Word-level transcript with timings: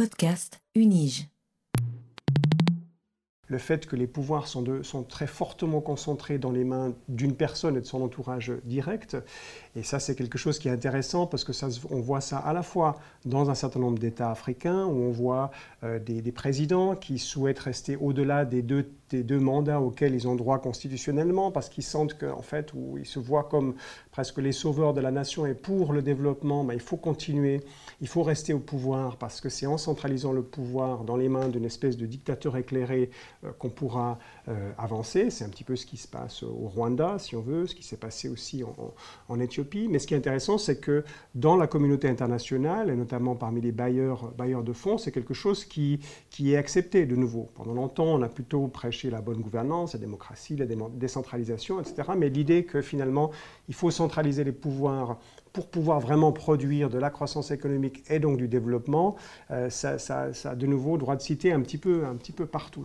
Podcast 0.00 0.58
Unige. 0.74 1.28
Le 3.50 3.58
fait 3.58 3.84
que 3.86 3.96
les 3.96 4.06
pouvoirs 4.06 4.46
sont, 4.46 4.64
très 5.08 5.26
fortement 5.26 5.80
concentrés 5.80 6.38
dans 6.38 6.52
les 6.52 6.62
mains 6.62 6.94
d'une 7.08 7.34
personne 7.34 7.76
et 7.76 7.80
de 7.80 7.86
son 7.86 8.00
entourage 8.00 8.52
direct, 8.64 9.16
et 9.74 9.82
ça 9.82 9.98
c'est 9.98 10.14
quelque 10.14 10.38
chose 10.38 10.60
qui 10.60 10.68
est 10.68 10.70
intéressant 10.70 11.26
parce 11.26 11.42
que 11.42 11.52
ça, 11.52 11.68
on 11.90 12.00
voit 12.00 12.20
ça 12.20 12.38
à 12.38 12.52
la 12.52 12.62
fois 12.62 12.98
dans 13.24 13.50
un 13.50 13.54
certain 13.54 13.80
nombre 13.80 13.98
d'États 13.98 14.30
africains 14.30 14.84
où 14.86 15.02
on 15.02 15.10
voit 15.10 15.50
euh, 15.82 15.98
des, 15.98 16.30
présidents 16.30 16.94
qui 16.94 17.18
souhaitent 17.18 17.58
rester 17.58 17.96
au-delà 17.96 18.44
des 18.44 18.62
deux, 18.62 18.86
mandats 19.40 19.80
auxquels 19.80 20.14
ils 20.14 20.28
ont 20.28 20.36
droit 20.36 20.60
constitutionnellement 20.60 21.50
parce 21.50 21.68
qu'ils 21.68 21.84
sentent 21.84 22.16
qu'en 22.16 22.42
fait, 22.42 22.72
où 22.72 22.98
ils 22.98 23.06
se 23.06 23.18
voient 23.18 23.48
comme 23.50 23.74
presque 24.12 24.38
les 24.38 24.52
sauveurs 24.52 24.94
de 24.94 25.00
la 25.00 25.10
nation 25.10 25.44
et 25.44 25.54
pour 25.54 25.92
le 25.92 26.02
développement, 26.02 26.62
ben, 26.62 26.74
il 26.74 26.80
faut 26.80 26.96
continuer, 26.96 27.62
il 28.00 28.06
faut 28.06 28.22
rester 28.22 28.52
au 28.52 28.60
pouvoir 28.60 29.16
parce 29.16 29.40
que 29.40 29.48
c'est 29.48 29.66
en 29.66 29.76
centralisant 29.76 30.32
le 30.32 30.42
pouvoir 30.42 31.02
dans 31.02 31.16
les 31.16 31.28
mains 31.28 31.48
d'une 31.48 31.64
espèce 31.64 31.96
de 31.96 32.06
dictateur 32.06 32.56
éclairé 32.56 33.10
qu'on 33.58 33.70
pourra 33.70 34.18
euh, 34.48 34.70
avancer. 34.76 35.30
C'est 35.30 35.44
un 35.44 35.48
petit 35.48 35.64
peu 35.64 35.76
ce 35.76 35.86
qui 35.86 35.96
se 35.96 36.06
passe 36.06 36.42
au 36.42 36.68
Rwanda, 36.74 37.18
si 37.18 37.36
on 37.36 37.40
veut, 37.40 37.66
ce 37.66 37.74
qui 37.74 37.82
s'est 37.82 37.96
passé 37.96 38.28
aussi 38.28 38.62
en, 39.28 39.40
Éthiopie. 39.40 39.88
Mais 39.88 39.98
ce 39.98 40.06
qui 40.06 40.14
est 40.14 40.18
intéressant, 40.18 40.58
c'est 40.58 40.78
que 40.78 41.04
dans 41.34 41.56
la 41.56 41.66
communauté 41.66 42.08
internationale, 42.08 42.90
et 42.90 42.96
notamment 42.96 43.34
parmi 43.34 43.60
les 43.60 43.72
bailleurs, 43.72 44.32
de 44.36 44.72
fonds, 44.72 44.98
c'est 44.98 45.12
quelque 45.12 45.34
chose 45.34 45.64
qui, 45.64 46.00
est 46.40 46.56
accepté 46.56 47.06
de 47.06 47.16
nouveau. 47.16 47.48
Pendant 47.54 47.74
longtemps, 47.74 48.06
on 48.06 48.22
a 48.22 48.28
plutôt 48.28 48.66
prêché 48.68 49.10
la 49.10 49.20
bonne 49.20 49.40
gouvernance, 49.40 49.94
la 49.94 50.00
démocratie, 50.00 50.56
la 50.56 50.66
décentralisation, 50.66 51.80
etc. 51.80 52.10
Mais 52.16 52.28
l'idée 52.28 52.64
que 52.64 52.82
finalement, 52.82 53.30
il 53.68 53.74
faut 53.74 53.90
centraliser 53.90 54.44
les 54.44 54.52
pouvoirs 54.52 55.18
pour 55.52 55.68
pouvoir 55.68 56.00
vraiment 56.00 56.32
produire 56.32 56.90
de 56.90 56.98
la 56.98 57.10
croissance 57.10 57.50
économique 57.50 58.04
et 58.08 58.18
donc 58.18 58.36
du 58.36 58.48
développement, 58.48 59.16
euh, 59.50 59.70
ça, 59.70 59.98
ça, 59.98 60.32
ça, 60.32 60.50
a 60.50 60.54
de 60.54 60.66
nouveau 60.66 60.96
droit 60.96 61.16
de 61.16 61.22
citer 61.22 61.52
un 61.52 61.60
petit 61.60 61.78
peu, 61.78 62.04
un 62.06 62.16
petit 62.16 62.32
peu 62.32 62.46
partout. 62.46 62.84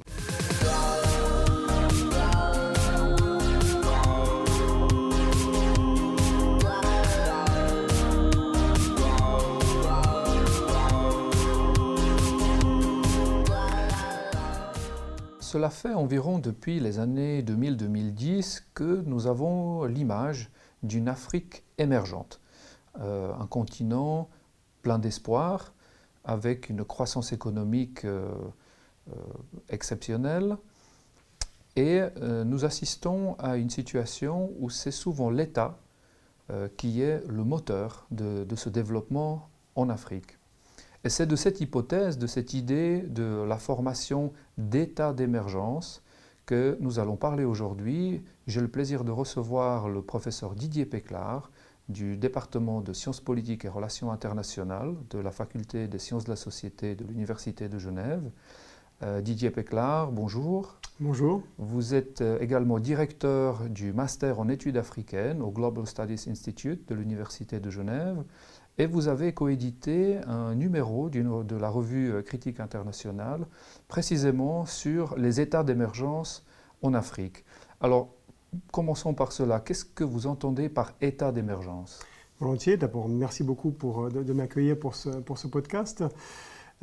Cela 15.56 15.70
fait 15.70 15.94
environ 15.94 16.38
depuis 16.40 16.82
les 16.82 17.00
années 17.00 17.42
2000-2010 17.42 18.64
que 18.74 19.02
nous 19.06 19.26
avons 19.26 19.86
l'image 19.86 20.52
d'une 20.84 21.08
Afrique 21.08 21.64
émergente, 21.78 22.42
euh, 23.00 23.32
un 23.40 23.48
continent 23.48 24.28
plein 24.82 25.00
d'espoir, 25.00 25.74
avec 26.26 26.70
une 26.70 26.84
croissance 26.84 27.32
économique 27.32 28.04
euh, 28.04 28.34
exceptionnelle. 29.70 30.58
Et 31.76 32.02
euh, 32.22 32.44
nous 32.46 32.64
assistons 32.64 33.36
à 33.38 33.58
une 33.58 33.70
situation 33.70 34.54
où 34.60 34.70
c'est 34.70 34.92
souvent 34.92 35.30
l'État 35.30 35.78
euh, 36.50 36.70
qui 36.78 37.02
est 37.02 37.22
le 37.28 37.44
moteur 37.44 38.08
de, 38.12 38.46
ce 38.56 38.70
développement 38.70 39.50
en 39.76 39.90
Afrique. 39.90 40.38
Et 41.04 41.10
c'est 41.10 41.26
de 41.26 41.36
cette 41.36 41.60
hypothèse, 41.60 42.18
de 42.18 42.28
cette 42.28 42.54
idée 42.54 43.02
de 43.02 43.44
la 43.48 43.58
formation 43.58 44.32
d'états 44.58 45.14
d'émergence 45.14 46.02
que 46.46 46.78
nous 46.80 47.00
allons 47.00 47.18
parler 47.18 47.44
aujourd'hui. 47.44 48.24
J'ai 48.48 48.62
le 48.62 48.68
plaisir 48.70 49.04
de 49.04 49.12
recevoir 49.12 49.90
le 49.90 50.02
professeur 50.02 50.56
Didier 50.56 50.86
Péclard 50.86 51.52
du 51.90 52.18
département 52.18 52.82
de 52.82 52.94
sciences 52.94 53.20
politiques 53.20 53.66
et 53.66 53.70
relations 53.70 54.12
internationales 54.12 54.96
de 55.10 55.20
la 55.20 55.32
faculté 55.32 55.88
des 55.88 56.00
sciences 56.00 56.24
de 56.24 56.30
la 56.30 56.36
société 56.36 56.96
de 56.96 57.04
l'Université 57.04 57.68
de 57.70 57.78
Genève. 57.78 58.32
Euh, 59.04 59.22
Didier 59.22 59.50
Péclard, 59.52 60.12
bonjour. 60.12 60.78
Bonjour. 61.02 61.42
Vous 61.58 61.94
êtes 61.94 62.22
euh, 62.22 62.40
également 62.40 62.80
directeur 62.80 63.68
du 63.70 63.92
master 63.92 64.40
en 64.40 64.48
études 64.48 64.78
africaines 64.78 65.42
au 65.42 65.52
Global 65.52 65.86
Studies 65.86 66.30
Institute 66.30 66.88
de 66.88 66.96
l'Université 66.96 67.60
de 67.60 67.70
Genève 67.70 68.24
et 68.78 68.86
vous 68.86 69.10
avez 69.10 69.34
coédité 69.34 70.20
un 70.28 70.56
numéro 70.56 71.10
de 71.10 71.56
la 71.58 71.70
revue 71.70 72.14
euh, 72.14 72.22
Critique 72.22 72.62
internationale, 72.62 73.46
précisément 73.90 74.66
sur 74.66 75.18
les 75.18 75.42
états 75.42 75.66
d'émergence 75.66 76.46
en 76.82 76.94
Afrique. 76.94 77.44
Alors, 77.82 78.14
commençons 78.72 79.14
par 79.14 79.34
cela. 79.34 79.60
Qu'est-ce 79.60 79.84
que 79.84 80.06
vous 80.06 80.26
entendez 80.26 80.70
par 80.70 80.94
état 81.02 81.34
d'émergence? 81.34 82.00
Volontiers. 82.40 82.78
D'abord, 82.78 83.10
merci 83.10 83.44
beaucoup 83.44 83.72
pour, 83.72 84.10
de, 84.10 84.24
de 84.24 84.34
m'accueillir 84.34 84.80
pour 84.80 84.96
ce, 84.96 85.10
pour 85.10 85.38
ce 85.38 85.48
podcast. 85.48 86.04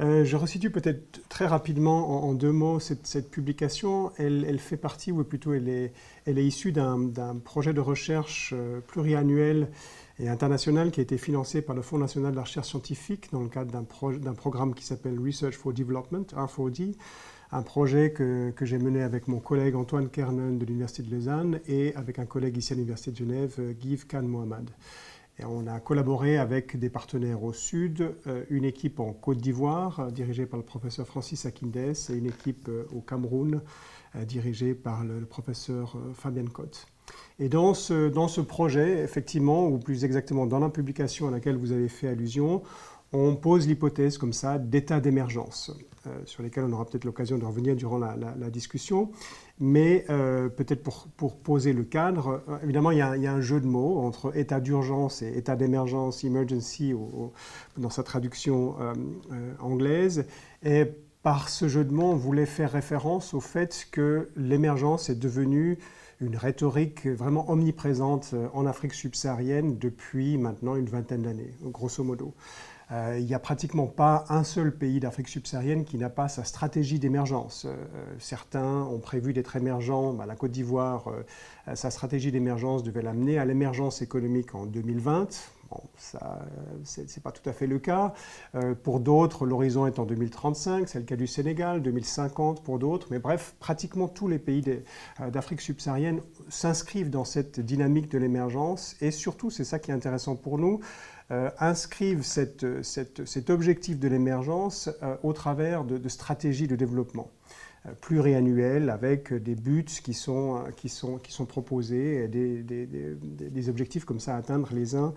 Euh, 0.01 0.25
je 0.25 0.37
resitue 0.37 0.71
peut-être 0.71 1.21
très 1.29 1.47
rapidement 1.47 2.25
en, 2.25 2.33
deux 2.33 2.51
mots 2.51 2.81
cette, 2.81 3.31
publication. 3.31 4.11
Elle, 4.17 4.59
fait 4.59 4.79
partie, 4.79 5.13
ou 5.13 5.23
plutôt 5.23 5.53
elle 5.53 5.69
est, 5.69 5.93
issue 6.27 6.73
d'un 6.73 7.39
projet 7.45 7.75
de 7.75 7.81
recherche 7.81 8.55
euh, 8.57 8.81
pluriannuel 8.81 9.69
et 10.19 10.29
international 10.29 10.91
qui 10.91 11.01
a 11.01 11.03
été 11.03 11.19
financé 11.19 11.63
par 11.63 11.77
le 11.77 11.83
Fonds 11.83 11.99
national 11.99 12.33
de 12.33 12.37
la 12.37 12.43
recherche 12.43 12.69
scientifique 12.69 13.31
dans 13.33 13.43
le 13.43 13.49
cadre 13.49 13.71
d'un 13.71 13.85
pro 13.85 14.13
programme 14.37 14.75
qui 14.75 14.85
s'appelle 14.85 15.19
Research 15.19 15.55
for 15.55 15.73
Development, 15.73 16.25
R4D, 16.35 16.95
un 17.51 17.63
projet 17.63 18.13
que, 18.13 18.51
que 18.51 18.65
j'ai 18.65 18.79
mené 18.79 19.03
avec 19.03 19.29
mon 19.29 19.41
collègue 19.41 19.75
Antoine 19.75 20.09
Kernen 20.09 20.59
de 20.59 20.65
l'Université 20.65 21.03
de 21.03 21.15
Lausanne 21.15 21.61
et 21.67 21.95
avec 21.97 22.19
un 22.19 22.25
collègue 22.27 22.57
ici 22.57 22.73
à 22.73 22.77
l'Université 22.77 23.11
de 23.11 23.17
Genève, 23.17 23.61
Guy 23.79 23.99
Khan 23.99 24.23
Mohamed. 24.23 24.71
Et 25.39 25.45
on 25.45 25.67
a 25.67 25.81
collaboré 25.81 26.37
avec 26.37 26.77
des 26.79 26.91
partenaires 26.91 27.43
au 27.43 27.53
sud, 27.53 28.15
euh, 28.27 28.45
une 28.51 28.65
équipe 28.65 29.01
en 29.01 29.13
Côte 29.13 29.39
d'Ivoire 29.39 30.01
euh, 30.01 30.11
dirigée 30.11 30.45
par 30.45 30.59
le 30.59 30.65
professeur 30.65 31.07
Francis 31.07 31.47
Akindes 31.47 31.77
et 31.77 32.13
une 32.13 32.27
équipe 32.27 32.69
euh, 32.69 32.85
au 32.95 33.01
Cameroun 33.01 33.63
dirigée 34.27 34.75
par 34.75 35.05
le, 35.05 35.25
professeur 35.25 35.97
Fabien 36.13 36.45
Cotte. 36.45 36.87
Et 37.39 37.49
dans 37.49 37.73
ce, 37.73 38.11
dans 38.11 38.29
ce 38.29 38.43
projet, 38.43 39.03
effectivement, 39.03 39.67
ou 39.69 39.79
plus 39.79 40.05
exactement 40.05 40.45
dans 40.45 40.59
la 40.59 40.69
publication 40.69 41.29
à 41.29 41.31
laquelle 41.31 41.57
vous 41.57 41.73
avez 41.73 41.89
fait 41.89 42.09
allusion, 42.09 42.63
on 43.15 43.37
pose 43.37 43.67
l'hypothèse 43.67 44.19
comme 44.19 44.35
ça 44.35 44.59
d'état 44.59 45.01
d'émergence, 45.01 45.73
sur 46.25 46.43
lesquels 46.43 46.65
on 46.65 46.73
aura 46.73 46.85
peut-être 46.85 47.05
l'occasion 47.05 47.39
de 47.39 47.45
revenir 47.45 47.77
durant 47.77 47.99
la, 47.99 48.51
discussion. 48.51 49.11
Mais 49.61 50.05
euh, 50.11 50.49
peut-être 50.49 50.83
pour, 50.83 51.37
poser 51.37 51.73
le 51.73 51.85
cadre, 51.85 52.43
euh, 52.49 52.59
évidemment, 52.63 52.91
il 52.91 52.99
y, 52.99 53.03
a, 53.03 53.33
un 53.33 53.41
jeu 53.41 53.61
de 53.61 53.67
mots 53.67 54.01
entre 54.01 54.37
état 54.37 54.61
d'urgence 54.61 55.23
et 55.23 55.37
état 55.37 55.57
d'émergence, 55.57 56.25
emergency, 56.25 56.95
dans 57.77 57.91
sa 57.91 58.03
traduction 58.03 58.77
euh, 58.81 58.95
anglaise. 59.61 60.27
Et 60.65 60.87
par 61.23 61.49
ce 61.49 61.69
jeu 61.69 61.85
de 61.85 61.93
mots, 61.93 62.11
on 62.11 62.17
voulait 62.17 62.47
faire 62.47 62.73
référence 62.73 63.35
au 63.35 63.41
fait 63.41 63.87
que 63.91 64.31
l'émergence 64.37 65.11
est 65.11 65.19
devenue 65.19 65.79
une 66.21 66.37
rhétorique 66.37 67.07
vraiment 67.07 67.51
omniprésente 67.51 68.35
en 68.55 68.65
Afrique 68.67 68.95
subsaharienne 68.95 69.77
depuis 69.79 70.39
maintenant 70.39 70.77
une 70.77 70.89
vingtaine 70.89 71.23
d'années, 71.23 71.53
grosso 71.63 72.05
modo. 72.05 72.33
Euh, 72.93 73.17
il 73.19 73.25
n'y 73.25 73.35
a 73.35 73.39
pratiquement 73.39 73.87
pas 73.87 74.25
un 74.29 74.45
seul 74.45 74.77
pays 74.77 75.01
d'Afrique 75.01 75.29
subsaharienne 75.29 75.85
qui 75.85 75.97
n'a 75.97 76.11
pas 76.11 76.29
sa 76.29 76.45
stratégie 76.45 76.99
d'émergence. 76.99 77.65
Euh, 77.67 77.75
certains 78.19 78.83
ont 78.83 78.99
prévu 78.99 79.33
d'être 79.33 79.57
émergents. 79.57 80.13
Bah, 80.13 80.27
la 80.27 80.37
Côte 80.37 80.51
d'Ivoire, 80.51 81.09
euh, 81.09 81.75
sa 81.75 81.91
stratégie 81.91 82.33
d'émergence 82.33 82.83
devait 82.83 83.03
l'amener 83.03 83.39
à 83.39 83.45
l'émergence 83.45 84.03
économique 84.03 84.55
en 84.55 84.67
2020. 84.67 85.29
Bon, 85.71 85.81
ça, 85.97 86.41
c'est 86.85 87.23
pas 87.23 87.33
tout 87.33 87.49
à 87.49 87.55
fait 87.55 87.67
le 87.67 87.79
cas. 87.79 88.13
Pour 88.83 89.01
d'autres, 89.01 89.47
l'horizon 89.47 89.87
est 89.87 89.99
en 89.99 90.05
2035, 90.05 90.87
c'est 90.87 90.99
le 90.99 91.07
cas 91.07 91.17
du 91.17 91.27
Sénégal, 91.27 91.81
2050 91.81 92.63
pour 92.63 92.79
d'autres. 92.79 93.07
Mais 93.11 93.19
bref, 93.19 93.55
pratiquement 93.59 94.07
tous 94.07 94.29
les 94.29 94.39
pays 94.39 94.63
d'Afrique 95.31 95.63
subsaharienne 95.63 96.21
s'inscrivent 96.51 97.09
dans 97.09 97.25
cette 97.25 97.59
dynamique 97.59 98.11
de 98.11 98.19
l'émergence. 98.19 98.97
Et 99.01 99.11
surtout, 99.11 99.49
c'est 99.49 99.65
ça 99.65 99.79
qui 99.79 99.93
est 99.93 99.95
intéressant 99.95 100.37
pour 100.37 100.59
nous, 100.59 100.81
euh, 101.31 101.51
inscrivent 101.61 102.25
cet 102.25 103.51
objectif 103.51 103.99
de 103.99 104.09
l'émergence 104.09 104.91
euh, 105.03 105.17
au 105.23 105.33
travers 105.33 105.85
de, 105.85 106.09
stratégies 106.09 106.67
de 106.67 106.77
développement 106.77 107.31
euh, 107.87 107.93
pluriannuelles 108.01 108.91
avec 108.91 109.33
des 109.33 109.55
buts 109.55 109.85
qui 109.85 110.15
sont, 110.15 110.65
proposés, 111.49 112.29
des, 112.29 112.63
des, 112.63 113.69
objectifs 113.69 114.05
comme 114.05 114.21
ça 114.21 114.35
à 114.35 114.39
atteindre 114.39 114.69
les 114.73 114.95
uns 114.97 115.15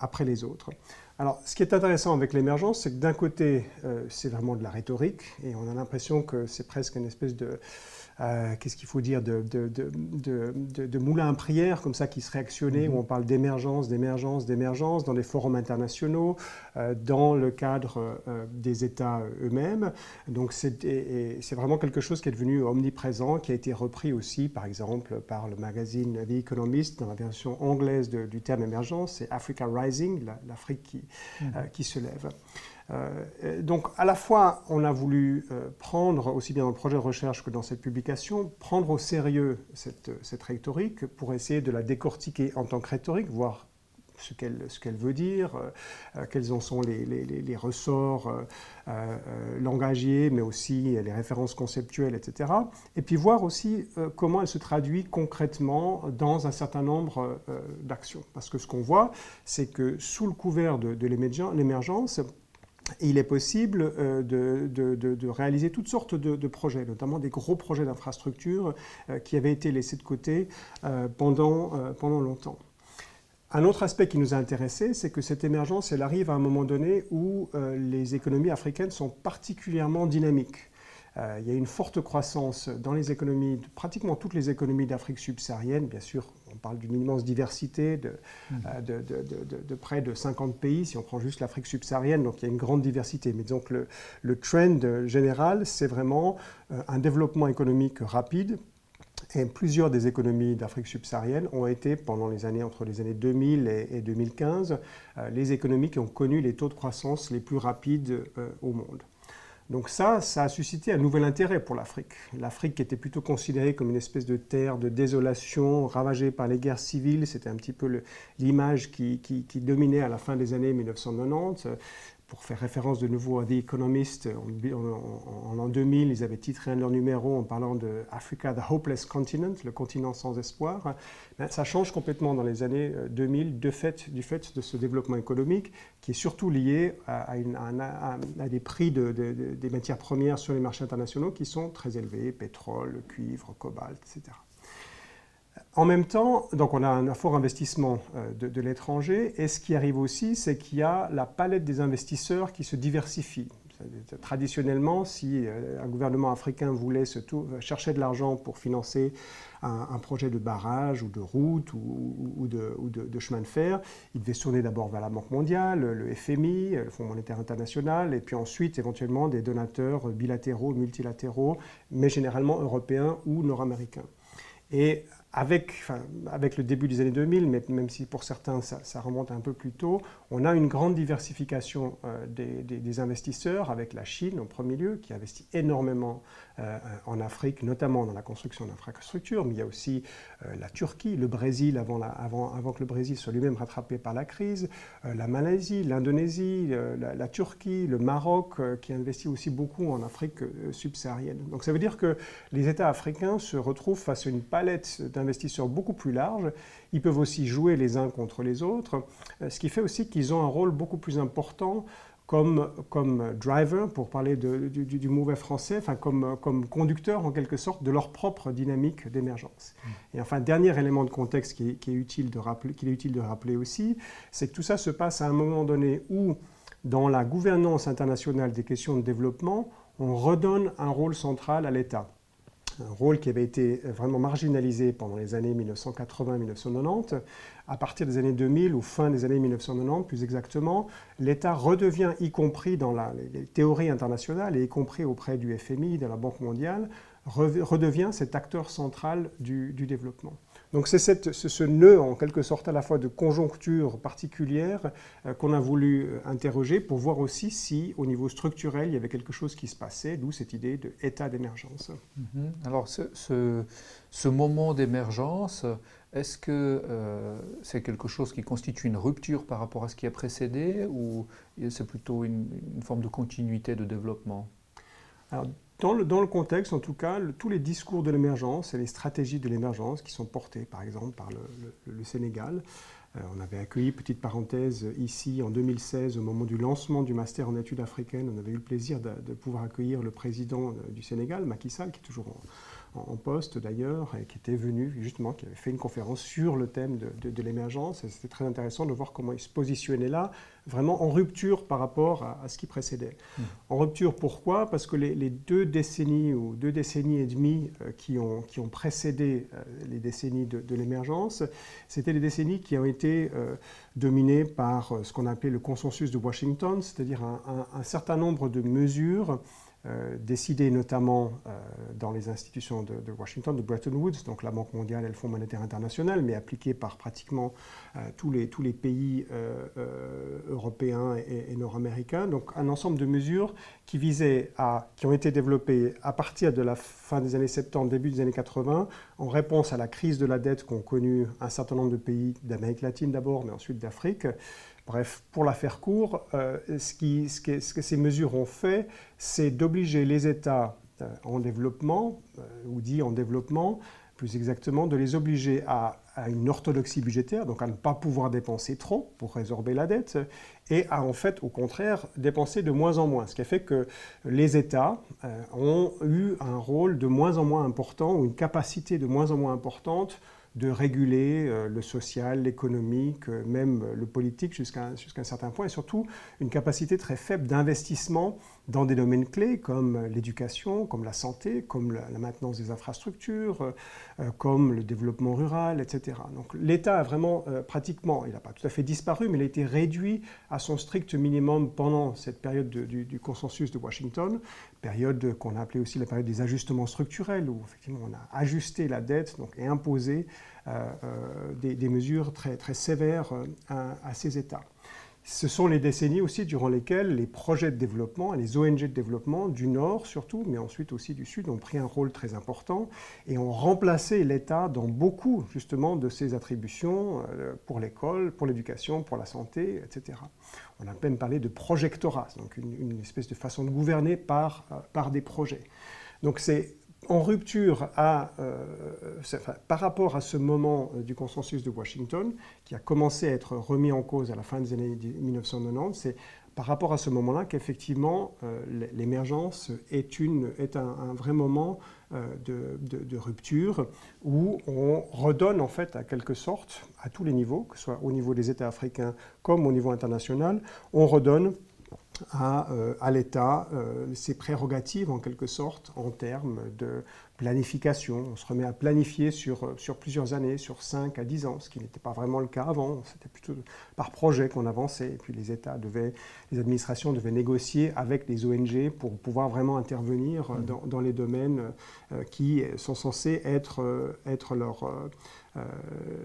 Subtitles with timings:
[0.00, 0.70] après les autres.
[1.18, 3.66] Alors, ce qui est intéressant avec l'émergence, c'est que d'un côté,
[4.08, 7.60] c'est vraiment de la rhétorique, et on a l'impression que c'est presque une espèce de,
[8.20, 12.20] euh, qu'est-ce qu'il faut dire, de, de, de, de, moulin à prière, comme ça, qui
[12.20, 12.94] se réactionnait, mm -hmm.
[12.94, 16.36] où on parle d'émergence, d'émergence, d'émergence, dans des forums internationaux,
[16.76, 19.92] euh, dans le cadre euh, des États eux-mêmes.
[20.28, 24.64] Donc c'est vraiment quelque chose qui est devenu omniprésent, qui a été repris aussi, par
[24.66, 29.66] exemple, par le magazine The Economist, dans la version anglaise du terme émergence, c'est Africa
[29.66, 31.00] Rising, l'Afrique qui,
[31.40, 31.46] mmh.
[31.72, 32.28] qui se lève.
[33.60, 35.46] Donc à la fois, on a voulu
[35.78, 39.58] prendre, aussi bien dans le projet de recherche que dans cette publication, prendre au sérieux
[39.74, 43.66] cette, cette rhétorique pour essayer de la décortiquer en tant que rhétorique, voir
[44.22, 45.70] ce qu'elle veut dire, euh,
[46.16, 48.32] euh, quels en sont les, les, ressorts
[48.88, 49.18] euh,
[49.60, 52.50] langagiers, mais aussi les références conceptuelles, etc.
[52.96, 53.86] Et puis voir aussi
[54.16, 57.40] comment elle se traduit concrètement dans un certain nombre
[57.82, 58.22] d'actions.
[58.32, 59.12] Parce que ce qu'on voit,
[59.44, 62.20] c'est que sous le couvert de, de l'émergence,
[63.00, 63.92] il est possible
[64.24, 68.74] de, de, réaliser toutes sortes de, projets, notamment des gros projets d'infrastructure
[69.24, 70.48] qui avaient été laissés de côté
[71.16, 72.58] pendant, pendant longtemps.
[73.54, 76.64] Un autre aspect qui nous a intéressé, c'est que cette émergence, arrive à un moment
[76.64, 80.70] donné où euh, les économies africaines sont particulièrement dynamiques.
[81.18, 85.18] Euh, il y a une forte croissance dans les économies, pratiquement toutes les économies d'Afrique
[85.18, 85.86] subsaharienne.
[85.86, 88.10] Bien sûr, on parle d'une immense diversité de,
[88.50, 88.54] mmh.
[88.66, 89.02] euh,
[89.68, 92.52] de, près de 50 pays, si on prend juste l'Afrique subsaharienne, donc il y a
[92.52, 93.32] une grande diversité.
[93.32, 93.88] Mais que le,
[94.22, 96.36] le trend général, c'est vraiment
[96.88, 98.58] un développement économique rapide,
[99.34, 103.68] et plusieurs des économies d'Afrique subsaharienne ont été, pendant les années entre les années 2000
[103.68, 104.78] et, 2015,
[105.18, 108.72] euh, les économies qui ont connu les taux de croissance les plus rapides euh, au
[108.72, 109.02] monde.
[109.72, 112.12] Donc ça, ça a suscité un nouvel intérêt pour l'Afrique.
[112.38, 116.78] L'Afrique était plutôt considérée comme une espèce de terre de désolation, ravagée par les guerres
[116.78, 118.02] civiles, c'était un petit peu
[118.38, 121.68] l'image qui, qui, dominait à la fin des années 1990
[122.32, 126.76] pour faire référence de nouveau à The Economist, en, l'an 2000, ils avaient titré un
[126.76, 130.94] de leurs numéros en parlant de Africa, the Hopeless Continent, le continent sans espoir.
[131.38, 135.16] Ben, ça change complètement dans les années 2000 de fait, du fait de ce développement
[135.16, 137.36] économique qui est surtout lié à,
[138.48, 143.54] des prix des matières premières sur les marchés internationaux qui sont très élevés, pétrole, cuivre,
[143.58, 144.32] cobalt, etc.
[145.74, 149.74] En même temps, donc on a un fort investissement euh, de, l'étranger, et ce qui
[149.74, 153.48] arrive aussi, c'est qu'il y a la palette des investisseurs qui se diversifie.
[154.20, 157.04] Traditionnellement, si euh, un gouvernement africain voulait
[157.60, 159.14] chercher de l'argent pour financer
[159.62, 163.80] un, projet de barrage ou de route ou, de, chemin de fer,
[164.14, 168.12] il devait se tourner d'abord vers la Banque mondiale, le FMI, le Fonds monétaire international,
[168.12, 171.56] et puis ensuite éventuellement des donateurs bilatéraux, multilatéraux,
[171.90, 174.04] mais généralement européens ou nord-américains.
[174.72, 175.72] Et avec,
[176.56, 179.72] le début des années 2000, mais même si pour certains ça, remonte un peu plus
[179.72, 184.96] tôt, on a une grande diversification euh, des, investisseurs avec la Chine en premier lieu,
[184.96, 186.22] qui investit énormément
[187.06, 190.02] en Afrique, notamment dans la construction d'infrastructures, mais il y a aussi
[190.44, 194.68] euh, la Turquie, le Brésil avant, que le Brésil soit lui-même rattrapé par la crise,
[195.04, 196.68] la Malaisie, l'Indonésie,
[196.98, 200.40] la, la, Turquie, le Maroc, qui investit aussi beaucoup en Afrique
[200.70, 201.38] subsaharienne.
[201.50, 202.16] Donc ça veut dire que
[202.52, 206.52] les États africains se retrouvent face à une palette d'investisseurs beaucoup plus large.
[206.92, 209.04] Ils peuvent aussi jouer les uns contre les autres,
[209.40, 211.86] euh, ce qui fait aussi qu'ils ont un rôle beaucoup plus important
[212.32, 217.90] comme, driver, pour parler de, du, mauvais français, enfin comme, conducteur en quelque sorte de
[217.90, 219.74] leur propre dynamique d'émergence.
[220.14, 223.20] Et enfin, dernier élément de contexte qui est, utile de rappeler, qu'il est utile de
[223.20, 223.98] rappeler aussi,
[224.30, 226.36] c'est que tout ça se passe à un moment donné où,
[226.84, 229.68] dans la gouvernance internationale des questions de développement,
[229.98, 232.08] on redonne un rôle central à l'État
[232.80, 237.20] un rôle qui avait été vraiment marginalisé pendant les années 1980-1990.
[237.68, 240.88] À partir des années 2000 ou fin des années 1990 plus exactement,
[241.18, 242.94] l'État redevient, y compris dans
[243.32, 246.88] les théories internationales et y compris auprès du FMI, de la Banque mondiale,
[247.26, 250.34] redevient cet acteur central du développement.
[250.72, 254.90] Donc c'est ce nœud en quelque sorte à la fois de conjoncture particulière
[255.26, 258.96] euh, qu'on a voulu euh, interroger pour voir aussi si au niveau structurel il y
[258.96, 261.90] avait quelque chose qui se passait, d'où cette idée d'état d'émergence.
[262.16, 262.52] Mhm.
[262.64, 265.66] Alors ce, moment d'émergence,
[266.14, 270.06] est-ce que euh, c'est quelque chose qui constitue une rupture par rapport à ce qui
[270.06, 271.26] a précédé ou
[271.68, 274.48] c'est plutôt une, une, forme de continuité de développement?
[275.30, 275.46] Alors,
[275.78, 279.48] dans le, contexte, en tout cas, tous les discours de l'émergence et les stratégies de
[279.48, 282.62] l'émergence qui sont portées, par exemple, par le, Sénégal.
[283.16, 287.48] Euh, on avait accueilli, petite parenthèse, ici en 2016, au moment du lancement du master
[287.48, 290.90] en études africaines, on avait eu le plaisir de, de pouvoir accueillir le président euh,
[290.90, 292.40] du Sénégal, Macky Sall, qui est toujours en,
[292.94, 296.66] en poste d'ailleurs, et qui était venu justement, qui avait fait une conférence sur le
[296.66, 298.04] thème de, l'émergence.
[298.04, 300.30] Et c'était très intéressant de voir comment il se positionnait là,
[300.66, 303.16] vraiment en rupture par rapport à, ce qui précédait.
[303.38, 303.42] Mmh.
[303.70, 304.70] En rupture pourquoi?
[304.70, 308.68] Parce que les, deux décennies ou deux décennies et demie euh, qui, ont, qui ont
[308.68, 311.42] précédé euh, les décennies de, l'émergence,
[311.88, 313.56] c'était les décennies qui ont été euh,
[313.96, 318.60] dominées par ce qu'on appelait le consensus de Washington, c'est-à-dire un, un certain nombre de
[318.60, 319.40] mesures
[319.84, 321.58] euh, décidé notamment euh,
[321.96, 325.28] dans les institutions de, Washington, de Bretton Woods, donc la Banque mondiale et le Fonds
[325.28, 327.52] monétaire international, mais appliqué par pratiquement
[327.96, 329.26] euh, tous, les, tous les pays
[330.48, 332.28] européens et, nord-américains.
[332.28, 336.62] Donc un ensemble de mesures qui visaient à, qui ont été développées à partir de
[336.62, 338.86] la fin des années 70, début des années 80,
[339.18, 342.34] en réponse à la crise de la dette qu'ont connue un certain nombre de pays
[342.44, 344.28] d'Amérique latine d'abord, mais ensuite d'Afrique.
[344.86, 350.26] Bref, pour la faire court, euh, ce, que, ces mesures ont fait, c'est d'obliger les
[350.26, 353.78] États euh, en développement, euh, ou dit en développement,
[354.16, 355.98] plus exactement, de les obliger à,
[356.28, 360.18] une orthodoxie budgétaire, donc à ne pas pouvoir dépenser trop pour résorber la dette,
[360.68, 363.26] et à en fait, au contraire, dépenser de moins en moins.
[363.26, 363.88] Ce qui a fait que
[364.26, 365.00] les États
[365.54, 369.38] ont eu un rôle de moins en moins important, ou une capacité de moins en
[369.38, 370.20] moins importante
[370.54, 375.70] de réguler euh, le social, l'économique, euh, même le politique jusqu'à un certain point, et
[375.70, 376.06] surtout
[376.40, 378.38] une capacité très faible d'investissement
[378.68, 383.72] dans des domaines clés comme l'éducation, comme la santé, comme la, maintenance des infrastructures,
[384.20, 386.18] euh, comme le développement rural, etc.
[386.34, 389.46] Donc l'État a vraiment pratiquement, il n'a pas tout à fait disparu, mais il a
[389.46, 394.40] été réduit à son strict minimum pendant cette période du, consensus de Washington,
[394.80, 398.88] période qu'on a appelée aussi la période des ajustements structurels, où effectivement on a ajusté
[398.88, 400.26] la dette donc, et imposé
[400.68, 404.62] euh, euh, des, mesures très, très sévères euh, à, ces États.
[405.24, 409.48] Ce sont les décennies aussi durant lesquelles les projets de développement, les ONG de développement
[409.48, 412.88] du Nord surtout, mais ensuite aussi du Sud, ont pris un rôle très important
[413.28, 417.22] et ont remplacé l'État dans beaucoup justement de ses attributions
[417.66, 420.18] pour l'école, pour l'éducation, pour la santé, etc.
[420.80, 425.12] On a même parlé de projectorat, donc une, espèce de façon de gouverner par, par
[425.12, 425.62] des projets.
[426.24, 426.76] Donc c'est
[427.08, 428.56] en rupture euh,
[429.68, 432.32] par rapport à ce moment euh, du consensus de Washington,
[432.64, 436.16] qui a commencé à être remis en cause à la fin des années 1990, c'est
[436.54, 438.60] par rapport à ce moment-là qu'effectivement euh,
[438.92, 440.20] l'émergence est
[440.76, 441.78] un, vrai moment
[442.44, 443.86] de, de, rupture
[444.22, 448.00] où on redonne en fait à quelque sorte, à tous les niveaux, que ce soit
[448.02, 450.60] au niveau des États africains comme au niveau international,
[450.92, 451.54] on redonne
[452.30, 457.04] à, euh, à l'État euh, ses prérogatives en quelque sorte en termes de
[457.36, 458.28] planification.
[458.32, 461.60] On se remet à planifier sur, euh, sur plusieurs années, sur 5 à 10 ans,
[461.60, 463.02] ce qui n'était pas vraiment le cas avant.
[463.04, 463.54] C'était plutôt
[463.96, 465.12] par projet qu'on avançait.
[465.12, 466.14] Et puis les États devaient,
[466.50, 471.72] les administrations devaient négocier avec les ONG pour pouvoir vraiment intervenir dans, dans, les domaines
[472.30, 475.10] qui sont censés être, être leurs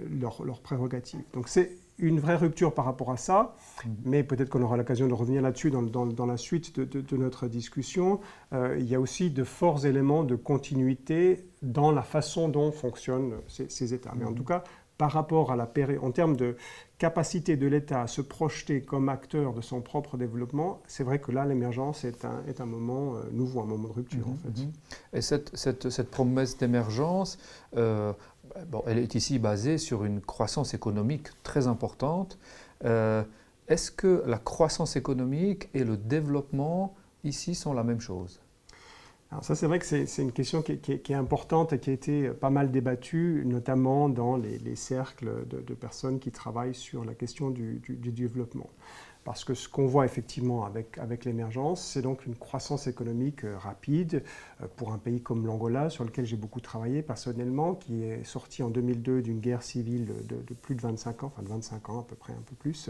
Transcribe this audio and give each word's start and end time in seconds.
leur, 0.09 0.43
leur 0.43 0.61
prérogatives. 0.61 1.23
Donc 1.33 1.47
c'est 1.47 1.77
une 1.99 2.19
vraie 2.19 2.35
rupture 2.35 2.73
par 2.73 2.85
rapport 2.85 3.11
à 3.11 3.17
ça, 3.17 3.55
mhm. 3.85 3.95
mais 4.05 4.23
peut-être 4.23 4.49
qu'on 4.49 4.61
aura 4.61 4.77
l'occasion 4.77 5.07
de 5.07 5.13
revenir 5.13 5.41
là-dessus 5.41 5.71
dans, 5.71 5.81
dans, 5.81 6.25
la 6.25 6.37
suite 6.37 6.79
de, 6.79 7.17
notre 7.17 7.47
discussion. 7.47 8.19
Euh, 8.53 8.75
il 8.79 8.85
y 8.85 8.95
a 8.95 8.99
aussi 8.99 9.29
de 9.29 9.43
forts 9.43 9.85
éléments 9.85 10.23
de 10.23 10.35
continuité 10.35 11.47
dans 11.61 11.91
la 11.91 12.03
façon 12.03 12.49
dont 12.49 12.71
fonctionnent 12.71 13.35
ces, 13.47 13.93
États. 13.93 14.13
Mais 14.15 14.25
en 14.25 14.31
mhm. 14.31 14.35
tout 14.35 14.43
cas, 14.43 14.63
par 14.97 15.11
rapport 15.11 15.51
à 15.51 15.55
la 15.55 15.65
période, 15.65 16.03
en 16.03 16.11
termes 16.11 16.35
de 16.35 16.55
capacité 16.97 17.55
de 17.55 17.67
l'État 17.67 18.01
à 18.01 18.07
se 18.07 18.21
projeter 18.21 18.81
comme 18.81 19.09
acteur 19.09 19.53
de 19.53 19.61
son 19.61 19.81
propre 19.81 20.17
développement, 20.17 20.81
c'est 20.87 21.03
vrai 21.03 21.19
que 21.19 21.31
là, 21.31 21.45
l'émergence 21.45 22.03
est 22.03 22.25
un, 22.25 22.43
est 22.47 22.61
un 22.61 22.65
moment 22.65 23.15
euh, 23.15 23.29
nouveau, 23.31 23.61
un 23.61 23.65
moment 23.65 23.89
de 23.89 23.93
rupture, 23.93 24.27
en 24.27 24.31
mhm, 24.31 24.37
fait. 24.55 25.17
Et 25.17 25.21
cette, 25.21 25.55
cette, 25.55 25.89
cette 25.89 26.09
promesse 26.09 26.57
d'émergence, 26.57 27.37
euh, 27.75 28.13
elle 28.87 28.97
est 28.97 29.13
ici 29.13 29.37
basée 29.37 29.77
sur 29.77 30.03
une 30.03 30.21
croissance 30.21 30.73
économique 30.73 31.27
très 31.43 31.67
importante. 31.67 32.39
Euh, 32.85 33.23
est-ce 33.67 33.91
que 33.91 34.23
la 34.25 34.37
croissance 34.37 34.95
économique 34.95 35.69
et 35.73 35.83
le 35.83 35.97
développement 35.97 36.95
ici 37.23 37.53
sont 37.53 37.73
la 37.73 37.83
même 37.83 37.99
chose? 37.99 38.39
Alors 39.29 39.43
ça, 39.43 39.55
c'est 39.55 39.67
vrai 39.67 39.77
que 39.79 39.85
c'est 39.85 40.21
une 40.21 40.31
question 40.31 40.61
qui 40.61 40.71
est, 40.71 41.11
importante 41.13 41.73
et 41.73 41.79
qui 41.79 41.89
a 41.89 41.93
été 41.93 42.29
pas 42.29 42.49
mal 42.49 42.71
débattue, 42.71 43.43
notamment 43.45 44.07
dans 44.07 44.37
les, 44.37 44.75
cercles 44.75 45.45
de, 45.47 45.73
personnes 45.73 46.19
qui 46.19 46.31
travaillent 46.31 46.73
sur 46.73 47.03
la 47.03 47.13
question 47.13 47.49
du 47.49 47.81
développement. 48.11 48.69
Parce 49.27 49.43
que 49.43 49.53
ce 49.55 49.67
qu'on 49.67 49.87
voit 49.87 50.05
effectivement 50.05 50.63
avec, 50.63 50.97
avec 50.99 51.25
l'émergence, 51.25 51.85
c'est 51.85 52.01
donc 52.01 52.25
une 52.25 52.35
croissance 52.37 52.87
économique 52.87 53.43
euh, 53.43 53.57
rapide 53.57 54.23
euh, 54.61 54.67
pour 54.77 54.93
un 54.93 54.97
pays 54.97 55.21
comme 55.21 55.45
l'Angola, 55.45 55.89
sur 55.89 56.05
lequel 56.05 56.25
j'ai 56.25 56.37
beaucoup 56.37 56.61
travaillé 56.61 57.01
personnellement, 57.01 57.75
qui 57.75 58.05
est 58.05 58.23
sorti 58.23 58.63
en 58.63 58.69
2002 58.69 59.21
d'une 59.21 59.41
guerre 59.41 59.63
civile 59.63 60.05
de, 60.29 60.37
de, 60.37 60.53
plus 60.53 60.75
de 60.75 60.81
25 60.81 61.23
ans, 61.23 61.27
enfin 61.27 61.43
de 61.43 61.49
25 61.49 61.89
ans 61.89 61.99
à 61.99 62.03
peu 62.03 62.15
près, 62.15 62.31
un 62.31 62.41
peu 62.45 62.55
plus, 62.55 62.89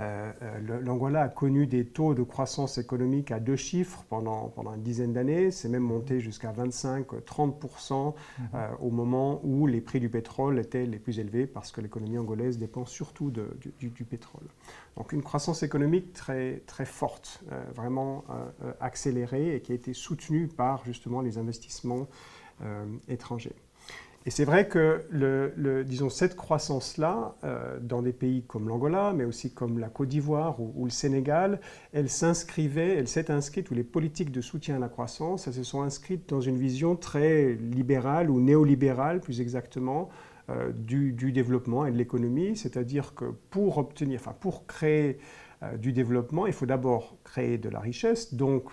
euh, 0.00 0.32
euh, 0.42 0.80
L'Angola 0.82 1.22
a 1.22 1.28
connu 1.28 1.66
des 1.66 1.86
taux 1.86 2.14
de 2.14 2.22
croissance 2.22 2.78
économique 2.78 3.30
à 3.30 3.40
deux 3.40 3.56
chiffres 3.56 4.04
pendant, 4.08 4.48
pendant 4.48 4.74
une 4.74 4.82
dizaine 4.82 5.12
d'années. 5.12 5.50
C'est 5.50 5.68
même 5.68 5.82
monté 5.82 6.20
jusqu'à 6.20 6.52
25-30% 6.52 8.14
mhm. 8.38 8.48
euh, 8.54 8.68
au 8.80 8.90
moment 8.90 9.40
où 9.42 9.66
les 9.66 9.80
prix 9.80 10.00
du 10.00 10.08
pétrole 10.08 10.58
étaient 10.58 10.86
les 10.86 10.98
plus 10.98 11.18
élevés 11.18 11.46
parce 11.46 11.72
que 11.72 11.80
l'économie 11.80 12.18
angolaise 12.18 12.58
dépend 12.58 12.84
surtout 12.84 13.30
de, 13.30 13.56
du, 13.78 14.04
pétrole. 14.04 14.46
Donc 14.96 15.12
une 15.12 15.22
croissance 15.22 15.62
économique 15.62 16.12
très, 16.12 16.62
très 16.66 16.84
forte, 16.84 17.42
vraiment 17.74 18.24
accélérée 18.80 19.56
et 19.56 19.60
qui 19.60 19.72
a 19.72 19.74
été 19.74 19.92
soutenue 19.94 20.46
par 20.46 20.84
justement 20.84 21.20
les 21.20 21.38
investissements 21.38 22.06
étrangers. 23.08 23.56
Et 24.26 24.30
c'est 24.30 24.44
vrai 24.44 24.66
que, 24.66 25.04
disons, 25.84 26.10
cette 26.10 26.34
croissance-là, 26.34 27.36
euh, 27.44 27.78
dans 27.80 28.02
des 28.02 28.12
pays 28.12 28.42
comme 28.42 28.68
l'Angola, 28.68 29.12
mais 29.14 29.22
aussi 29.22 29.54
comme 29.54 29.78
la 29.78 29.88
Côte 29.88 30.08
d'Ivoire 30.08 30.60
ou, 30.60 30.84
le 30.84 30.90
Sénégal, 30.90 31.60
elle 31.92 32.10
s'inscrivait, 32.10 32.96
elle 32.96 33.06
s'est 33.06 33.30
inscrite, 33.30 33.70
ou 33.70 33.74
les 33.74 33.84
politiques 33.84 34.32
de 34.32 34.40
soutien 34.40 34.76
à 34.76 34.78
la 34.80 34.88
croissance, 34.88 35.46
elles 35.46 35.54
se 35.54 35.62
sont 35.62 35.82
inscrites 35.82 36.28
dans 36.28 36.40
une 36.40 36.58
vision 36.58 36.96
très 36.96 37.54
libérale 37.54 38.28
ou 38.28 38.40
néolibérale, 38.40 39.20
plus 39.20 39.40
exactement, 39.40 40.08
euh, 40.50 40.72
du, 40.72 41.12
développement 41.12 41.86
et 41.86 41.92
de 41.92 41.96
l'économie. 41.96 42.56
C'est-à-dire 42.56 43.14
que 43.14 43.26
pour 43.50 43.78
obtenir, 43.78 44.18
enfin, 44.18 44.34
pour 44.40 44.66
créer 44.66 45.18
euh, 45.62 45.76
du 45.76 45.92
développement, 45.92 46.48
il 46.48 46.52
faut 46.52 46.66
d'abord 46.66 47.16
créer 47.22 47.58
de 47.58 47.68
la 47.68 47.78
richesse, 47.78 48.34
donc 48.34 48.64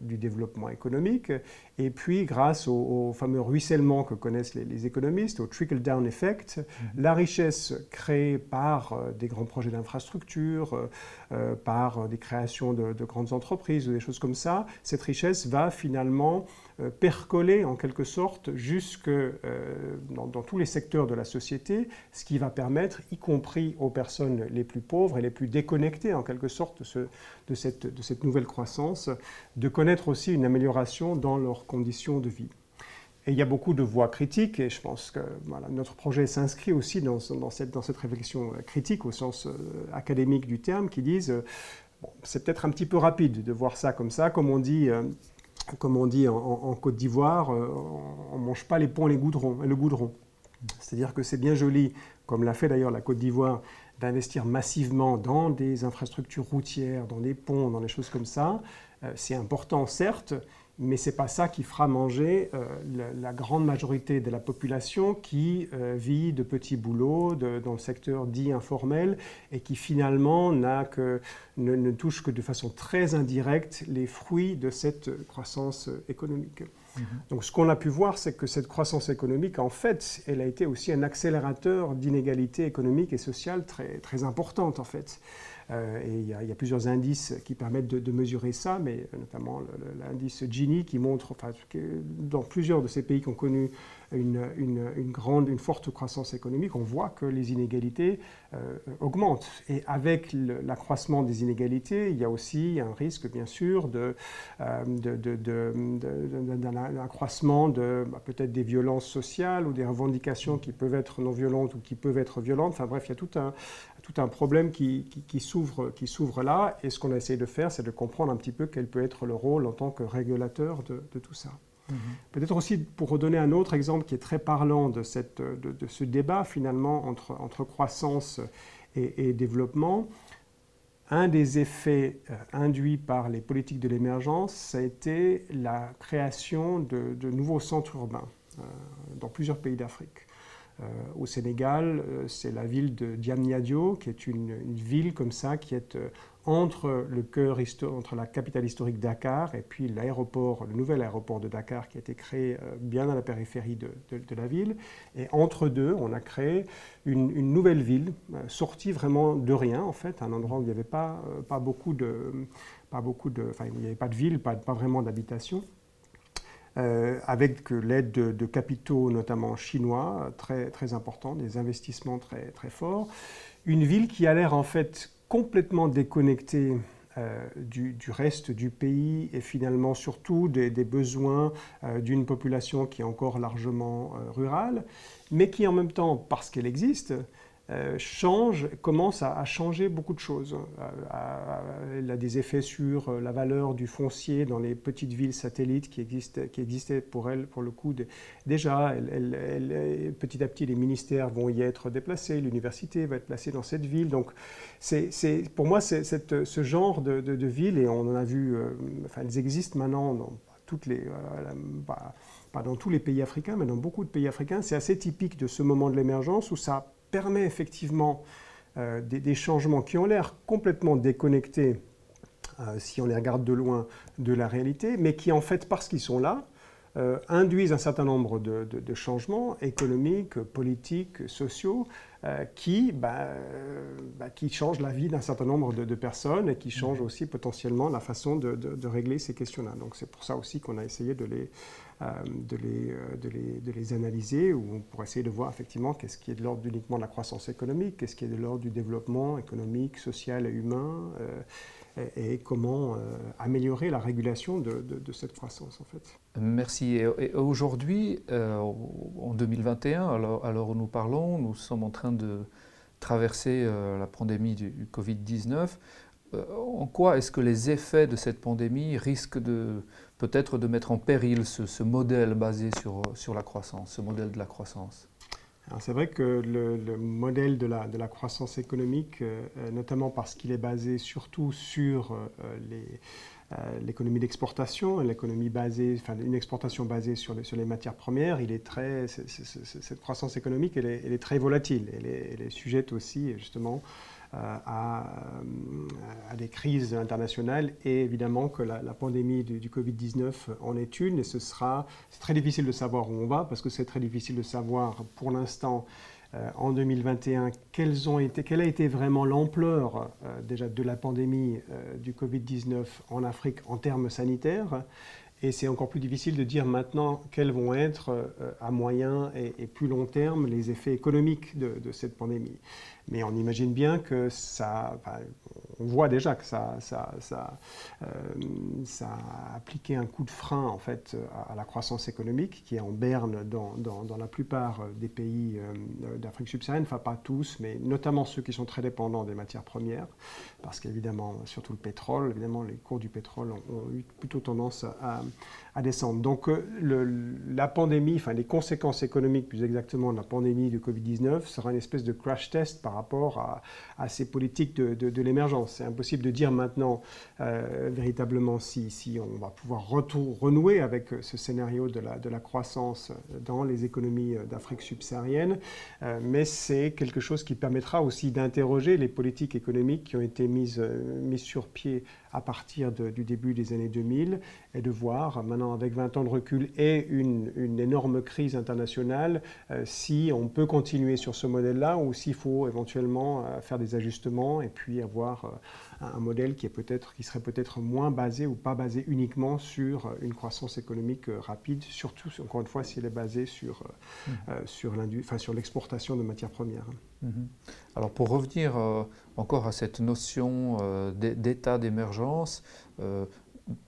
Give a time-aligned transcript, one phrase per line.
[0.00, 1.32] du développement économique,
[1.78, 7.02] et puis grâce au, fameux ruissellement que connaissent les, économistes, au trickle-down effect, mhm.
[7.02, 10.88] la richesse créée par euh, des grands projets d'infrastructure,
[11.32, 15.70] euh, par des créations de, grandes entreprises ou des choses comme ça, cette richesse va
[15.70, 16.46] finalement
[17.00, 19.10] percoler en quelque sorte jusque
[20.10, 23.90] dans, dans, tous les secteurs de la société, ce qui va permettre, y compris aux
[23.90, 27.08] personnes les plus pauvres et les plus déconnectées en quelque sorte de, ce,
[27.48, 29.10] de, cette, de cette nouvelle croissance,
[29.58, 32.48] de connaître aussi une amélioration dans leurs conditions de vie.
[33.26, 35.20] Et il y a beaucoup de voix critiques, et je pense que
[35.68, 37.18] notre projet s'inscrit aussi dans,
[37.50, 39.52] cette, réflexion critique au sens euh,
[39.92, 41.44] académique du terme, qui disent, euh,
[42.22, 45.02] c'est peut-être un petit peu rapide de voir ça comme ça, comme on dit, euh,
[45.78, 49.76] comme on dit en, Côte d'Ivoire, on ne mange pas les ponts les goudrons, le
[49.76, 50.14] goudron.
[50.78, 51.92] C'est-à-dire que c'est bien joli,
[52.26, 53.60] comme l'a fait d'ailleurs la Côte d'Ivoire,
[54.00, 58.62] d'investir massivement dans des infrastructures routières, dans des ponts, dans des choses comme ça.
[59.14, 60.34] C'est important, certes,
[60.78, 62.64] mais ce n'est pas ça qui fera manger euh,
[63.20, 68.26] la, grande majorité de la population qui euh, vit de petits boulots dans le secteur
[68.26, 69.18] dit informel
[69.50, 70.52] et qui finalement
[70.84, 71.20] que,
[71.56, 76.62] ne, ne, touche que de façon très indirecte les fruits de cette croissance économique.
[76.96, 77.04] Mhm.
[77.30, 80.46] Donc ce qu'on a pu voir, c'est que cette croissance économique, en fait, elle a
[80.46, 85.20] été aussi un accélérateur d'inégalités économiques et sociales très, très importantes, en fait.
[85.70, 89.60] Euh, et il y, a, plusieurs indices qui permettent de, mesurer ça, mais notamment
[90.00, 91.52] l'indice Gini qui montre, enfin,
[92.18, 93.70] dans plusieurs de ces pays qui ont connu
[94.12, 98.18] une, grande, une forte croissance économique, on voit que les inégalités
[98.54, 99.50] euh, augmentent.
[99.68, 104.84] Et avec l'accroissement des inégalités, il y a aussi un risque, bien sûr, euh,
[106.56, 111.32] d'un accroissement de, bah, peut-être des violences sociales ou des revendications qui peuvent être non
[111.32, 112.72] violentes ou qui peuvent être violentes.
[112.72, 113.52] Enfin bref, il y a tout un,
[114.12, 116.78] tout un problème qui, qui, s'ouvre là.
[116.82, 119.02] Et ce qu'on a essayé de faire, c'est de comprendre un petit peu quel peut
[119.02, 121.50] être le rôle en tant que régulateur de, tout ça.
[121.90, 121.96] Mhm.
[122.32, 126.04] Peut-être aussi pour redonner un autre exemple qui est très parlant de, cette, de, ce
[126.04, 128.40] débat finalement entre, entre croissance
[128.94, 130.08] et, développement,
[131.10, 136.80] un des effets euh, induits par les politiques de l'émergence, ça a été la création
[136.80, 138.62] de, nouveaux centres urbains euh,
[139.20, 140.27] dans plusieurs pays d'Afrique.
[140.80, 140.86] Euh,
[141.18, 145.74] au Sénégal, euh, c'est la ville de Diamniadio, qui est une, ville comme ça, qui
[145.74, 146.08] est euh,
[146.44, 147.58] entre le cœur,
[147.92, 152.00] entre la capitale historique Dakar et puis l'aéroport, le nouvel aéroport de Dakar qui a
[152.00, 153.90] été créé bien à la périphérie de,
[154.34, 154.76] la ville.
[155.14, 156.64] Et entre deux, on a créé
[157.04, 158.14] une, nouvelle ville,
[158.46, 161.92] sortie vraiment de rien en fait, un endroit où il n'y avait pas, pas beaucoup
[161.92, 162.32] de,
[162.88, 165.62] pas beaucoup de, enfin, il n'y avait pas de ville, pas, pas vraiment d'habitation.
[166.78, 173.08] Euh, avec l'aide de, capitaux, notamment chinois, très, très importants, des investissements très, très forts.
[173.66, 176.76] Une ville qui a l'air en fait complètement déconnectée
[177.16, 183.04] euh, du, reste du pays et finalement surtout des, besoins euh, d'une population qui est
[183.04, 184.84] encore largement rurale,
[185.32, 187.12] mais qui en même temps, parce qu'elle existe,
[187.70, 190.56] euh, change, commence à, changer beaucoup de choses.
[190.78, 195.34] Euh, elle a des effets sur euh, la valeur du foncier dans les petites villes
[195.34, 197.94] satellites qui, existaient, qui existaient pour elle, pour le coup.
[198.46, 198.94] déjà,
[200.18, 203.84] petit à petit, les ministères vont y être déplacés, l'université va être placée dans cette
[203.84, 204.08] ville.
[204.08, 204.30] Donc,
[204.80, 205.10] c'est,
[205.54, 208.56] pour moi, c'est, ce genre de, de, ville, et on en a vu,
[209.04, 210.32] enfin, elles existent maintenant dans
[210.64, 211.02] toutes les...
[211.86, 215.36] pas dans tous les pays africains, mais dans beaucoup de pays africains, c'est assez typique
[215.36, 218.22] de ce moment de l'émergence où ça permet effectivement
[218.76, 221.80] euh, des, changements qui ont l'air complètement déconnectés,
[222.60, 225.88] euh, si on les regarde de loin, de la réalité, mais qui en fait, parce
[225.88, 226.46] qu'ils sont là,
[226.96, 231.86] euh, induisent un certain nombre de, changements économiques, politiques, sociaux,
[232.56, 233.28] qui, bah,
[234.18, 237.88] bah, qui changent la vie d'un certain nombre de, personnes et qui changent aussi potentiellement
[237.88, 239.72] la façon de régler ces questions-là.
[239.78, 241.50] Donc c'est pour ça aussi qu'on a essayé de les,
[242.00, 246.16] de, les, euh, de, les, de, les, analyser, ou pour essayer de voir effectivement qu'est-ce
[246.16, 248.70] qui est de l'ordre uniquement de la croissance économique, qu'est-ce qui est de l'ordre du
[248.70, 251.40] développement économique, social et humain, euh,
[252.16, 252.96] et, comment
[253.40, 256.16] améliorer la régulation de, de, cette croissance en fait.
[256.40, 256.94] Merci.
[256.94, 262.44] Et, aujourd'hui, en 2021, alors, alors où nous parlons, nous sommes en train de
[263.00, 265.70] traverser la pandémie du Covid-19.
[266.34, 269.82] En quoi est-ce que les effets de cette pandémie risquent de
[270.18, 274.38] peut-être de mettre en péril ce, modèle basé sur, sur la croissance, ce modèle de
[274.38, 275.08] la croissance
[275.80, 280.50] c'est vrai que le, modèle de la, de la, croissance économique, euh, notamment parce qu'il
[280.50, 282.58] est basé surtout sur euh,
[283.52, 288.52] euh, l'économie d'exportation, l'économie basée, une exportation basée sur les, sur les matières premières, il
[288.52, 291.90] est très, cette croissance économique, elle est, très volatile.
[291.96, 295.02] Elle est, elle sujette aussi justement euh, à,
[296.30, 297.72] à, des crises internationales.
[297.84, 301.18] Et évidemment que la, pandémie du, Covid-19 en est une.
[301.18, 301.86] Et ce sera,
[302.20, 305.30] très difficile de savoir où on va parce que c'est très difficile de savoir pour
[305.30, 305.86] l'instant
[306.34, 310.96] euh, en 2021 quelles ont été, quelle a été vraiment l'ampleur euh, déjà de la
[310.96, 311.60] pandémie
[311.98, 314.82] du Covid-19 en Afrique en termes sanitaires.
[315.40, 319.66] Et c'est encore plus difficile de dire maintenant quels vont être euh, à moyen et,
[319.66, 322.58] plus long terme les effets économiques de, cette pandémie.
[323.10, 325.00] Mais on imagine bien que ça,
[325.80, 327.58] on voit déjà que ça, ça, ça,
[328.84, 331.16] ça, a appliqué un coup de frein en fait
[331.48, 335.58] à, la croissance économique qui est en berne dans, dans, la plupart des pays
[336.16, 340.06] d'Afrique subsaharienne, enfin pas tous, mais notamment ceux qui sont très dépendants des matières premières,
[340.62, 345.22] parce qu'évidemment, surtout le pétrole, évidemment les cours du pétrole ont, eu plutôt tendance à,
[345.74, 346.20] à descendre.
[346.20, 347.04] Donc le,
[347.48, 351.76] la pandémie, enfin les conséquences économiques plus exactement de la pandémie de Covid-19 sera une
[351.76, 353.62] espèce de crash test par rapport
[353.98, 355.74] à, ces politiques de, l'émergence.
[355.76, 357.02] C'est impossible de dire maintenant
[357.40, 362.40] euh, véritablement si, si, on va pouvoir renouer avec ce scénario de la, de la
[362.40, 363.12] croissance
[363.44, 365.58] dans les économies d'Afrique subsaharienne,
[366.02, 370.48] euh, mais c'est quelque chose qui permettra aussi d'interroger les politiques économiques qui ont été
[370.48, 374.40] mises, euh, mises sur pied à partir du début des années 2000
[374.74, 379.82] et de voir maintenant avec 20 ans de recul et une, énorme crise internationale euh,
[379.84, 384.62] si on peut continuer sur ce modèle-là ou s'il faut éventuellement euh, faire des ajustements
[384.62, 385.48] et puis avoir euh,
[386.00, 390.14] un modèle qui, est peut-être, qui serait peut-être moins basé ou pas basé uniquement sur
[390.20, 393.82] une croissance économique rapide, surtout encore une fois s'il est basé sur,
[394.26, 394.30] mmh.
[394.66, 396.86] sur, enfin, sur l'exportation de matières premières.
[397.22, 397.30] Mmh.
[397.96, 398.76] Alors pour revenir
[399.36, 400.76] encore à cette notion
[401.16, 402.62] d'état d'émergence,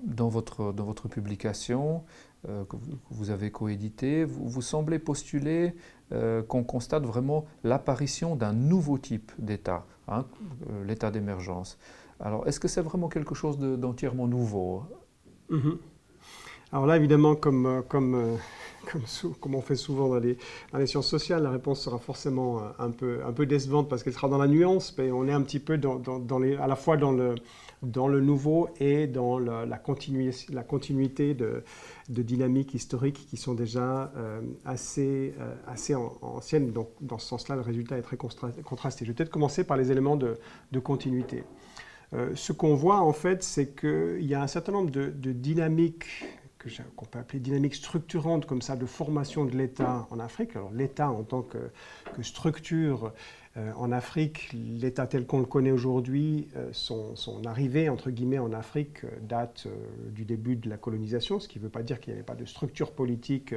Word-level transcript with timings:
dans 0.01 0.29
votre, 0.29 0.73
dans 0.73 0.85
votre 0.85 1.09
publication 1.09 2.05
euh, 2.49 2.65
que 2.65 2.77
vous 3.11 3.31
avez 3.31 3.51
coédité, 3.51 4.25
vous, 4.25 4.49
vous 4.49 4.63
semblez 4.63 4.99
postuler 4.99 5.75
euh, 6.13 6.43
qu'on 6.43 6.65
constate 6.65 7.05
vraiment 7.05 7.45
l'apparition 7.65 8.37
d'un 8.37 8.53
nouveau 8.53 8.99
type 8.99 9.33
d'État, 9.39 9.85
hein, 10.09 10.25
euh, 10.71 10.85
l'État 10.85 11.11
d'émergence. 11.11 11.79
Alors, 12.21 12.47
est-ce 12.47 12.61
que 12.61 12.69
c'est 12.69 12.83
vraiment 12.83 13.09
quelque 13.09 13.35
chose 13.35 13.59
d'entièrement 13.59 14.27
nouveau 14.27 14.83
mm-hmm. 15.51 15.77
Alors 16.73 16.87
là, 16.87 16.97
évidemment, 16.97 17.35
comme, 17.35 17.83
comme, 17.89 18.39
comme, 18.91 19.03
comme, 19.41 19.55
on 19.55 19.61
fait 19.61 19.75
souvent 19.75 20.09
dans 20.09 20.21
les, 20.21 20.87
sciences 20.87 21.09
sociales, 21.09 21.43
la 21.43 21.51
réponse 21.51 21.81
sera 21.81 21.99
forcément 21.99 22.61
un 22.79 22.91
peu, 22.91 23.21
un 23.27 23.33
peu 23.33 23.47
décevante 23.47 23.89
parce 23.89 24.03
qu'elle 24.05 24.13
sera 24.13 24.29
dans 24.29 24.39
la 24.39 24.47
nuance, 24.47 24.95
mais 24.97 25.11
on 25.11 25.27
est 25.27 25.33
un 25.33 25.43
petit 25.43 25.59
peu 25.59 25.79
dans, 25.79 26.39
les, 26.39 26.57
à 26.57 26.69
la 26.69 26.77
fois 26.77 26.97
dans 26.97 27.11
le, 27.11 27.35
dans 27.83 28.09
le 28.09 28.21
nouveau 28.21 28.69
et 28.79 29.07
dans 29.07 29.39
la, 29.39 29.65
la, 29.67 29.79
continuité 29.79 31.35
de, 31.35 31.65
de, 32.09 32.23
dynamiques 32.23 32.75
historiques 32.75 33.27
qui 33.27 33.37
sont 33.37 33.55
déjà 33.55 34.13
euh, 34.17 34.41
assez, 34.65 35.35
euh, 35.41 35.55
assez 35.67 35.95
anciennes. 35.95 36.73
Donc, 36.73 36.91
dans 37.01 37.19
ce 37.19 37.27
sens-là, 37.27 37.57
le 37.57 37.63
résultat 37.63 37.97
est 37.97 38.03
très 38.03 38.17
contrasté. 38.17 39.05
Je 39.05 39.11
vais 39.11 39.15
peut-être 39.15 39.31
commencer 39.31 39.65
par 39.65 39.77
les 39.77 39.91
éléments 39.91 40.17
de, 40.17 40.37
de 40.73 40.79
continuité. 40.79 41.45
Euh, 42.13 42.33
ce 42.35 42.53
qu'on 42.53 42.75
voit, 42.75 43.01
en 43.01 43.13
fait, 43.13 43.43
c'est 43.43 43.75
qu'il 43.75 44.25
y 44.25 44.35
a 44.35 44.43
un 44.43 44.47
certain 44.47 44.73
nombre 44.73 44.91
de, 44.91 45.11
dynamiques 45.33 46.25
qu'on 46.95 47.07
peut 47.07 47.19
appeler 47.19 47.41
dynamiques 47.41 47.75
structurantes 47.75 48.45
comme 48.45 48.61
ça 48.61 48.77
de 48.77 48.85
formation 48.85 49.47
de 49.47 49.57
l'État 49.57 50.07
en 50.11 50.21
Afrique. 50.21 50.57
Alors 50.57 50.71
l'État 50.71 51.11
en 51.11 51.23
tant 51.23 51.41
que 51.41 51.59
structure 52.23 53.15
euh, 53.57 53.73
en 53.77 53.91
Afrique, 53.91 54.53
l'État 54.53 55.09
tel 55.09 55.27
qu'on 55.27 55.41
le 55.41 55.45
connaît 55.45 55.73
aujourd'hui, 55.73 56.47
euh, 56.55 56.69
son, 56.73 57.17
arrivée 57.45 57.89
entre 57.89 58.11
guillemets 58.11 58.39
en 58.39 58.53
Afrique 58.53 59.05
euh, 59.05 59.09
date 59.23 59.67
du 60.15 60.25
début 60.25 60.55
de 60.55 60.71
la 60.71 60.77
colonisation, 60.77 61.41
ce 61.41 61.49
qui 61.49 61.59
ne 61.59 61.65
veut 61.65 61.69
pas 61.69 61.83
dire 61.83 61.99
qu'il 61.99 62.13
n'y 62.13 62.19
avait 62.19 62.27
pas 62.27 62.37
de 62.37 62.45
structure 62.45 62.93
politique, 62.93 63.53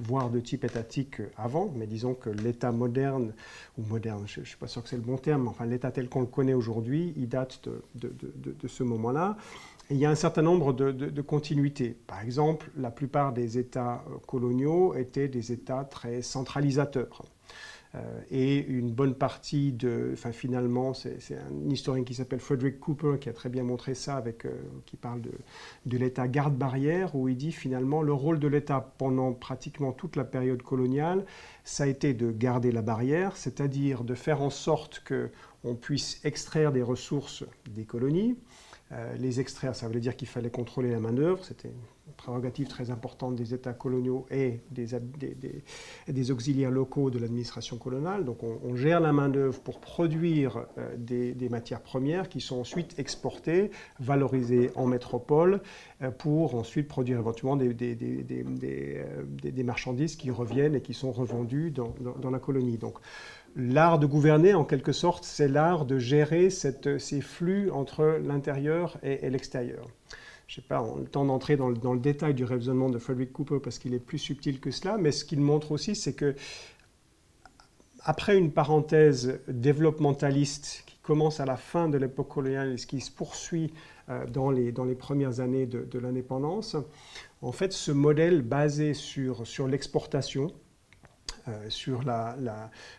voire 0.00 0.30
de 0.30 0.40
type 0.40 0.64
étatique 0.64 1.22
avant, 1.36 1.72
mais 1.76 1.86
disons 1.86 2.14
que 2.14 2.28
l'État 2.28 2.72
moderne, 2.72 3.34
ou 3.78 3.82
moderne, 3.82 4.24
je 4.26 4.40
ne 4.40 4.44
suis 4.44 4.56
pas 4.56 4.66
sûr 4.66 4.82
que 4.82 4.88
c'est 4.88 4.96
le 4.96 5.02
bon 5.02 5.16
terme, 5.16 5.46
enfin 5.46 5.64
l'État 5.64 5.92
tel 5.92 6.08
qu'on 6.08 6.22
le 6.22 6.26
connaît 6.26 6.54
aujourd'hui, 6.54 7.14
il 7.16 7.28
date 7.28 7.68
de, 7.94 8.66
ce 8.66 8.82
moment-là. 8.82 9.36
il 9.90 9.96
y 9.96 10.06
a 10.06 10.10
un 10.10 10.16
certain 10.16 10.42
nombre 10.42 10.72
de, 10.72 11.22
continuités. 11.22 11.96
Par 12.08 12.20
exemple, 12.20 12.68
la 12.76 12.90
plupart 12.90 13.32
des 13.32 13.58
États 13.58 14.04
coloniaux 14.26 14.94
étaient 14.96 15.28
des 15.28 15.52
États 15.52 15.84
très 15.84 16.20
centralisateurs. 16.20 17.22
Euh, 17.94 18.20
et 18.30 18.58
une 18.66 18.90
bonne 18.92 19.14
partie 19.14 19.72
de, 19.72 20.10
enfin 20.12 20.32
finalement, 20.32 20.92
c'est 20.92 21.18
un 21.30 21.70
historien 21.70 22.04
qui 22.04 22.14
s'appelle 22.14 22.40
Frederick 22.40 22.80
Cooper 22.80 23.18
qui 23.20 23.28
a 23.28 23.32
très 23.32 23.48
bien 23.48 23.62
montré 23.62 23.94
ça, 23.94 24.16
avec, 24.16 24.44
euh, 24.44 24.50
qui 24.86 24.96
parle 24.96 25.20
de, 25.22 25.32
de 25.86 25.96
l'État 25.96 26.28
garde-barrière, 26.28 27.14
où 27.14 27.28
il 27.28 27.36
dit 27.36 27.52
finalement 27.52 28.02
le 28.02 28.12
rôle 28.12 28.38
de 28.38 28.48
l'État 28.48 28.94
pendant 28.98 29.32
pratiquement 29.32 29.92
toute 29.92 30.16
la 30.16 30.24
période 30.24 30.62
coloniale, 30.62 31.24
ça 31.64 31.84
a 31.84 31.86
été 31.86 32.14
de 32.14 32.30
garder 32.30 32.72
la 32.72 32.82
barrière, 32.82 33.36
c'est-à-dire 33.36 34.04
de 34.04 34.14
faire 34.14 34.42
en 34.42 34.50
sorte 34.50 35.02
qu'on 35.06 35.74
puisse 35.74 36.20
extraire 36.24 36.72
des 36.72 36.82
ressources 36.82 37.44
des 37.70 37.84
colonies, 37.84 38.36
euh, 38.92 39.16
les 39.16 39.40
extraire, 39.40 39.74
ça 39.74 39.86
voulait 39.86 40.00
dire 40.00 40.16
qu'il 40.16 40.28
fallait 40.28 40.50
contrôler 40.50 40.90
la 40.90 41.00
main-d'œuvre, 41.00 41.44
c'était 41.44 41.72
prérogative 42.16 42.68
très 42.68 42.90
importante 42.90 43.36
des 43.36 43.54
États 43.54 43.72
coloniaux 43.72 44.26
et 44.30 44.60
des, 44.70 44.88
des, 46.08 46.30
auxiliaires 46.30 46.70
locaux 46.70 47.10
de 47.10 47.18
l'administration 47.18 47.78
coloniale. 47.78 48.24
Donc 48.24 48.42
on, 48.42 48.76
gère 48.76 49.00
la 49.00 49.12
main-d'œuvre 49.12 49.60
pour 49.60 49.80
produire 49.80 50.66
euh, 50.78 50.94
des, 50.96 51.48
matières 51.48 51.80
premières 51.80 52.28
qui 52.28 52.40
sont 52.40 52.60
ensuite 52.60 52.98
exportées, 52.98 53.70
valorisées 54.00 54.70
en 54.74 54.86
métropole, 54.86 55.60
euh, 56.02 56.10
pour 56.10 56.54
ensuite 56.54 56.88
produire 56.88 57.18
éventuellement 57.18 57.56
des, 57.56 59.64
marchandises 59.64 60.16
qui 60.16 60.30
reviennent 60.30 60.74
et 60.74 60.80
qui 60.80 60.94
sont 60.94 61.12
revendues 61.12 61.70
dans, 61.70 61.94
dans 62.20 62.30
la 62.30 62.38
colonie. 62.38 62.78
Donc 62.78 62.98
L'art 63.58 63.98
de 63.98 64.04
gouverner, 64.04 64.52
en 64.52 64.64
quelque 64.64 64.92
sorte, 64.92 65.24
c'est 65.24 65.48
l'art 65.48 65.86
de 65.86 65.98
gérer 65.98 66.50
ces 66.50 67.20
flux 67.22 67.70
entre 67.70 68.20
l'intérieur 68.22 68.98
et, 69.02 69.30
l'extérieur. 69.30 69.88
Je 70.46 70.60
n'ai 70.60 70.66
pas 70.66 70.84
le 70.98 71.06
temps 71.06 71.24
d'entrer 71.24 71.56
dans, 71.56 71.68
le 71.68 71.98
détail 71.98 72.34
du 72.34 72.44
raisonnement 72.44 72.88
de 72.88 72.98
Frederick 72.98 73.32
Cooper 73.32 73.58
parce 73.62 73.78
qu'il 73.78 73.94
est 73.94 73.98
plus 73.98 74.18
subtil 74.18 74.60
que 74.60 74.70
cela, 74.70 74.96
mais 74.96 75.10
ce 75.10 75.24
qu'il 75.24 75.40
montre 75.40 75.72
aussi, 75.72 75.96
c'est 75.96 76.14
que 76.14 76.34
après 78.00 78.38
une 78.38 78.52
parenthèse 78.52 79.40
développementaliste 79.48 80.84
qui 80.86 80.96
commence 81.02 81.40
à 81.40 81.46
la 81.46 81.56
fin 81.56 81.88
de 81.88 81.98
l'époque 81.98 82.28
coloniale 82.28 82.74
et 82.74 82.76
qui 82.76 83.00
se 83.00 83.10
poursuit 83.10 83.72
euh, 84.08 84.24
dans, 84.26 84.50
les, 84.50 84.70
dans 84.70 84.84
les 84.84 84.94
premières 84.94 85.40
années 85.40 85.66
de, 85.66 85.82
de 85.82 85.98
l'indépendance, 85.98 86.76
en 87.42 87.52
fait, 87.52 87.72
ce 87.72 87.90
modèle 87.90 88.42
basé 88.42 88.94
sur, 88.94 89.44
sur 89.46 89.66
l'exportation, 89.66 90.52
sur 91.68 92.02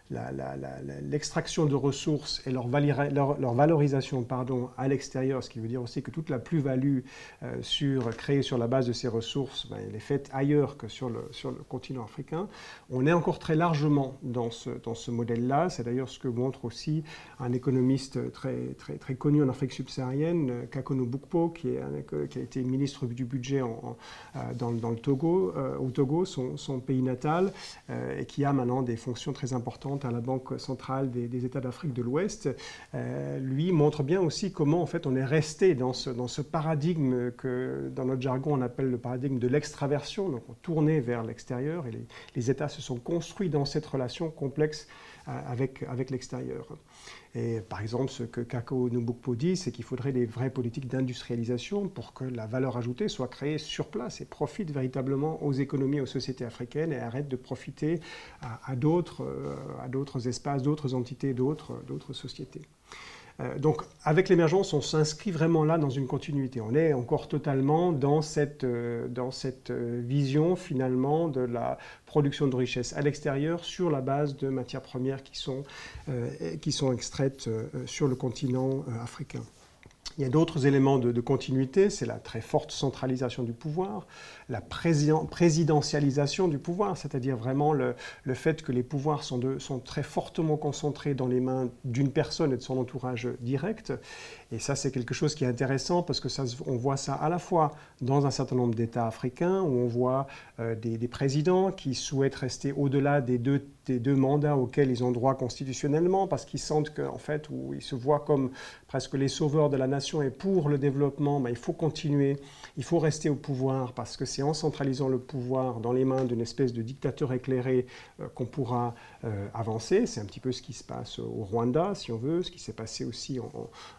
l'extraction 0.09 1.65
de 1.65 1.75
ressources 1.75 2.41
et 2.45 2.51
leur, 2.51 2.67
valorisation 2.67 4.23
pardon, 4.23 4.69
à 4.77 4.87
l'extérieur, 4.87 5.43
ce 5.43 5.49
qui 5.49 5.59
veut 5.59 5.67
dire 5.67 5.81
aussi 5.81 6.01
que 6.01 6.11
toute 6.11 6.29
la 6.29 6.39
plus-value 6.39 6.99
euh, 7.43 8.11
créée 8.17 8.41
sur 8.41 8.57
la 8.57 8.67
base 8.67 8.87
de 8.87 8.93
ces 8.93 9.07
ressources, 9.07 9.67
ben, 9.69 9.77
elle 9.87 9.95
est 9.95 9.99
faite 9.99 10.29
ailleurs 10.33 10.77
que 10.77 10.87
sur 10.87 11.09
le, 11.09 11.29
continent 11.69 12.03
africain. 12.03 12.47
On 12.89 13.05
est 13.05 13.13
encore 13.13 13.39
très 13.39 13.55
largement 13.55 14.17
dans 14.21 14.49
ce, 14.51 15.11
modèle-là. 15.11 15.69
C'est 15.69 15.83
d'ailleurs 15.83 16.09
ce 16.09 16.19
que 16.19 16.27
montre 16.27 16.65
aussi 16.65 17.03
un 17.39 17.51
économiste 17.53 18.31
très, 18.31 18.75
connu 19.17 19.43
en 19.43 19.49
Afrique 19.49 19.73
subsaharienne, 19.73 20.67
Kakono 20.71 21.05
Bukpo, 21.05 21.49
qui, 21.49 21.69
a 21.77 22.39
été 22.39 22.63
ministre 22.63 23.05
du 23.05 23.25
budget 23.25 23.61
euh, 23.61 24.53
dans, 24.55 24.71
le 24.71 24.97
Togo, 24.97 25.53
au 25.79 25.89
Togo, 25.91 26.25
son 26.25 26.79
pays 26.79 27.01
natal, 27.01 27.51
et 27.89 28.25
qui 28.25 28.36
qui 28.37 28.45
a 28.45 28.53
maintenant 28.53 28.83
des 28.83 28.97
fonctions 28.97 29.33
très 29.33 29.53
importantes 29.53 30.05
à 30.05 30.11
la 30.11 30.21
Banque 30.21 30.59
centrale 30.59 31.09
des, 31.09 31.43
États 31.43 31.59
d'Afrique 31.59 31.91
de 31.91 32.03
l'Ouest, 32.03 32.47
euh, 32.93 33.39
lui 33.39 33.71
montre 33.71 34.03
bien 34.03 34.21
aussi 34.21 34.51
comment 34.51 34.83
en 34.83 34.85
fait 34.85 35.07
on 35.07 35.15
est 35.15 35.25
resté 35.25 35.73
dans 35.73 35.91
ce, 35.91 36.11
dans 36.11 36.27
ce 36.27 36.43
paradigme 36.43 37.31
que 37.31 37.91
dans 37.95 38.05
notre 38.05 38.21
jargon 38.21 38.53
on 38.53 38.61
appelle 38.61 38.91
le 38.91 38.99
paradigme 38.99 39.39
de 39.39 39.47
l'extraversion, 39.47 40.29
donc 40.29 40.43
on 40.49 40.53
tournait 40.53 40.99
vers 40.99 41.23
l'extérieur 41.23 41.87
et 41.87 41.91
les, 42.35 42.51
États 42.51 42.69
se 42.69 42.79
sont 42.79 42.97
construits 42.97 43.49
dans 43.49 43.65
cette 43.65 43.87
relation 43.87 44.29
complexe 44.29 44.87
avec, 45.27 45.83
avec 45.83 46.09
l'extérieur. 46.09 46.77
Et 47.35 47.61
par 47.61 47.81
exemple, 47.81 48.09
ce 48.11 48.23
que 48.23 48.41
Kako 48.41 48.89
Nubukpo 48.89 49.35
dit, 49.35 49.57
c'est 49.57 49.71
qu'il 49.71 49.83
faudrait 49.83 50.11
des 50.11 50.25
vraies 50.25 50.49
politiques 50.49 50.87
d'industrialisation 50.87 51.87
pour 51.87 52.13
que 52.13 52.23
la 52.23 52.47
valeur 52.47 52.77
ajoutée 52.77 53.09
soit 53.09 53.27
créée 53.27 53.57
sur 53.57 53.87
place 53.89 54.21
et 54.21 54.25
profite 54.25 54.71
véritablement 54.71 55.43
aux 55.43 55.53
économies, 55.53 56.01
aux 56.01 56.05
sociétés 56.05 56.45
africaines 56.45 56.93
et 56.93 56.99
arrête 56.99 57.27
de 57.27 57.35
profiter 57.35 57.99
à, 58.41 58.71
à 58.71 58.75
d'autres 58.75 59.23
euh, 59.23 60.19
espaces, 60.25 60.63
d'autres 60.63 60.93
entités, 60.93 61.33
d'autres 61.33 62.13
sociétés. 62.13 62.61
Euh, 63.39 63.57
donc 63.59 63.83
avec 64.03 64.29
l'émergence, 64.29 64.73
on 64.73 64.81
s'inscrit 64.81 65.31
vraiment 65.31 65.63
là 65.63 65.77
dans 65.77 65.89
une 65.89 66.07
continuité. 66.07 66.61
On 66.61 66.73
est 66.73 66.93
encore 66.93 67.27
totalement 67.27 67.91
dans 67.91 68.21
cette, 68.21 68.63
euh, 68.63 69.07
euh, 69.69 70.01
vision 70.03 70.55
finalement 70.55 71.27
de 71.27 71.41
la 71.41 71.77
production 72.05 72.47
de 72.47 72.55
richesse 72.55 72.93
à 72.93 73.01
l'extérieur 73.01 73.63
sur 73.63 73.91
la 73.91 74.01
base 74.01 74.37
de 74.37 74.49
matières 74.49 74.81
premières 74.81 75.23
qui 75.23 75.37
sont 76.71 76.93
extraites 76.93 77.49
sur 77.85 78.07
le 78.07 78.15
continent 78.15 78.85
africain. 79.01 79.41
Il 80.17 80.23
y 80.23 80.25
a 80.25 80.29
d'autres 80.29 80.65
éléments 80.65 80.97
de, 80.97 81.21
continuité, 81.21 81.91
c'est 81.91 82.07
la 82.07 82.17
très 82.17 82.41
forte 82.41 82.71
centralisation 82.71 83.43
du 83.43 83.53
pouvoir, 83.53 84.07
la 84.49 84.61
présidentialisation 84.61 86.47
du 86.47 86.57
pouvoir, 86.57 86.97
c'est-à-dire 86.97 87.37
vraiment 87.37 87.71
le, 87.71 87.93
fait 88.33 88.63
que 88.63 88.71
les 88.71 88.81
pouvoirs 88.81 89.23
sont, 89.23 89.59
sont, 89.59 89.77
très 89.77 90.01
fortement 90.01 90.57
concentrés 90.57 91.13
dans 91.13 91.27
les 91.27 91.39
mains 91.39 91.69
d'une 91.85 92.11
personne 92.11 92.51
et 92.51 92.57
de 92.57 92.63
son 92.63 92.79
entourage 92.79 93.27
direct. 93.41 93.93
Et 94.51 94.59
ça, 94.59 94.75
c'est 94.75 94.91
quelque 94.91 95.13
chose 95.13 95.35
qui 95.35 95.43
est 95.43 95.47
intéressant 95.47 96.03
parce 96.03 96.19
que 96.19 96.29
ça, 96.29 96.43
on 96.65 96.77
voit 96.77 96.97
ça 96.97 97.13
à 97.13 97.27
la 97.29 97.39
fois 97.39 97.75
dans 98.01 98.25
un 98.25 98.31
certain 98.31 98.55
nombre 98.55 98.75
d'États 98.75 99.07
africains 99.07 99.61
où 99.61 99.79
on 99.79 99.87
voit 99.87 100.27
euh, 100.59 100.75
des, 100.75 101.07
présidents 101.07 101.71
qui 101.71 101.95
souhaitent 101.95 102.35
rester 102.35 102.71
au-delà 102.71 103.21
des 103.21 103.37
deux 103.37 103.65
des 103.87 103.99
deux 103.99 104.15
mandats 104.15 104.55
auxquels 104.55 104.91
ils 104.91 105.03
ont 105.03 105.11
droit 105.11 105.35
constitutionnellement, 105.35 106.27
parce 106.27 106.45
qu'ils 106.45 106.59
sentent 106.59 106.93
qu'en 106.93 107.17
fait, 107.17 107.49
où 107.49 107.73
ils 107.73 107.81
se 107.81 107.95
voient 107.95 108.19
comme 108.19 108.51
presque 108.87 109.13
les 109.13 109.27
sauveurs 109.27 109.69
de 109.69 109.77
la 109.77 109.87
nation 109.87 110.21
et 110.21 110.29
pour 110.29 110.69
le 110.69 110.77
développement, 110.77 111.39
ben, 111.39 111.49
il 111.49 111.55
faut 111.55 111.73
continuer, 111.73 112.37
il 112.75 112.83
faut 112.83 112.99
rester 112.99 113.29
au 113.29 113.35
pouvoir, 113.35 113.93
parce 113.93 114.17
que 114.17 114.25
c'est 114.25 114.43
en 114.43 114.53
centralisant 114.53 115.07
le 115.07 115.19
pouvoir 115.19 115.79
dans 115.79 115.93
les 115.93 116.05
mains 116.05 116.25
d'une 116.25 116.41
espèce 116.41 116.73
de 116.73 116.81
dictateur 116.81 117.33
éclairé 117.33 117.85
euh, 118.19 118.27
qu'on 118.35 118.45
pourra 118.45 118.93
euh. 119.23 119.47
C'est 119.79 120.19
un 120.19 120.25
petit 120.25 120.39
peu 120.39 120.51
ce 120.51 120.61
qui 120.61 120.73
se 120.73 120.83
passe 120.83 121.19
au 121.19 121.43
Rwanda, 121.43 121.93
si 121.95 122.11
on 122.11 122.17
veut, 122.17 122.43
ce 122.43 122.51
qui 122.51 122.59
s'est 122.59 122.73
passé 122.73 123.05
aussi 123.05 123.39
en, 123.39 123.51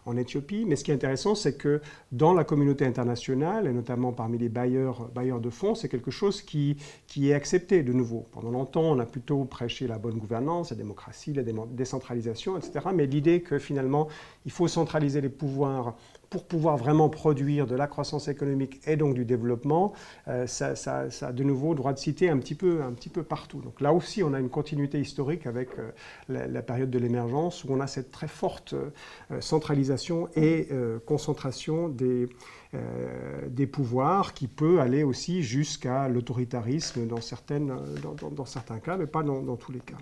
en, 0.07 0.17
Éthiopie. 0.17 0.65
Mais 0.67 0.77
ce 0.77 0.85
qui 0.85 0.91
est 0.91 0.95
intéressant, 0.95 1.35
c'est 1.35 1.57
que 1.57 1.81
dans 2.13 2.33
la 2.33 2.45
communauté 2.45 2.85
internationale, 2.87 3.67
et 3.67 3.73
notamment 3.73 4.13
parmi 4.13 4.39
les 4.39 4.49
bailleurs, 4.49 5.09
bailleurs 5.15 5.41
de 5.41 5.51
fonds, 5.51 5.75
c'est 5.75 5.89
quelque 5.89 6.11
chose 6.11 6.43
qui, 6.43 6.77
qui 7.07 7.31
est 7.31 7.35
accepté 7.35 7.83
de 7.83 7.93
nouveau. 7.93 8.27
Pendant 8.33 8.51
longtemps, 8.51 8.83
on 8.83 8.99
a 8.99 9.07
plutôt 9.07 9.45
prêché 9.45 9.87
la 9.87 9.99
bonne 9.99 10.19
gouvernance, 10.19 10.71
la 10.71 10.77
démocratie, 10.77 11.33
la 11.33 11.43
décentralisation, 11.43 12.57
etc. 12.57 12.87
Mais 12.95 13.07
l'idée 13.07 13.43
que 13.43 13.59
finalement, 13.59 14.09
il 14.47 14.53
faut 14.53 14.69
centraliser 14.69 15.21
les 15.21 15.29
pouvoirs 15.29 15.95
pour 16.31 16.45
pouvoir 16.45 16.77
vraiment 16.77 17.09
produire 17.09 17.67
de 17.67 17.75
la 17.75 17.87
croissance 17.87 18.29
économique 18.29 18.81
et 18.87 18.97
donc 18.97 19.15
du 19.15 19.25
développement, 19.25 19.93
euh, 20.29 20.47
ça, 20.47 20.75
a 21.23 21.33
de 21.33 21.43
nouveau 21.43 21.75
droit 21.75 21.93
de 21.93 21.99
citer 21.99 22.29
un 22.29 22.39
petit, 22.39 22.55
peu, 22.55 22.83
un 22.83 22.93
petit 22.93 23.09
peu 23.09 23.23
partout. 23.23 23.61
Donc 23.61 23.81
là 23.81 23.93
aussi, 23.93 24.23
on 24.23 24.35
a 24.35 24.41
une 24.41 24.51
continuité 24.51 25.01
historique 25.01 25.47
avec 25.47 25.71
euh, 25.79 25.91
la, 26.29 26.63
période 26.63 26.91
de 26.91 26.99
l'émergence 26.99 27.65
où 27.65 27.69
on 27.71 27.81
a 27.81 27.87
cette 27.87 28.11
très 28.11 28.29
forte 28.29 28.75
euh, 28.75 28.91
centralisation 29.41 30.29
et 30.37 30.69
concentration 31.07 31.89
des, 31.89 32.29
des 33.49 33.67
pouvoirs 33.67 34.35
qui 34.35 34.49
peut 34.49 34.81
aller 34.81 35.03
aussi 35.03 35.43
jusqu'à 35.43 36.09
l'autoritarisme 36.09 37.07
dans, 37.07 37.21
dans, 38.15 38.31
dans, 38.31 38.45
certains 38.45 38.79
cas, 38.79 38.97
mais 38.97 39.07
pas 39.07 39.23
dans 39.23 39.57
tous 39.57 39.73
les 39.73 39.81
cas. 39.81 39.97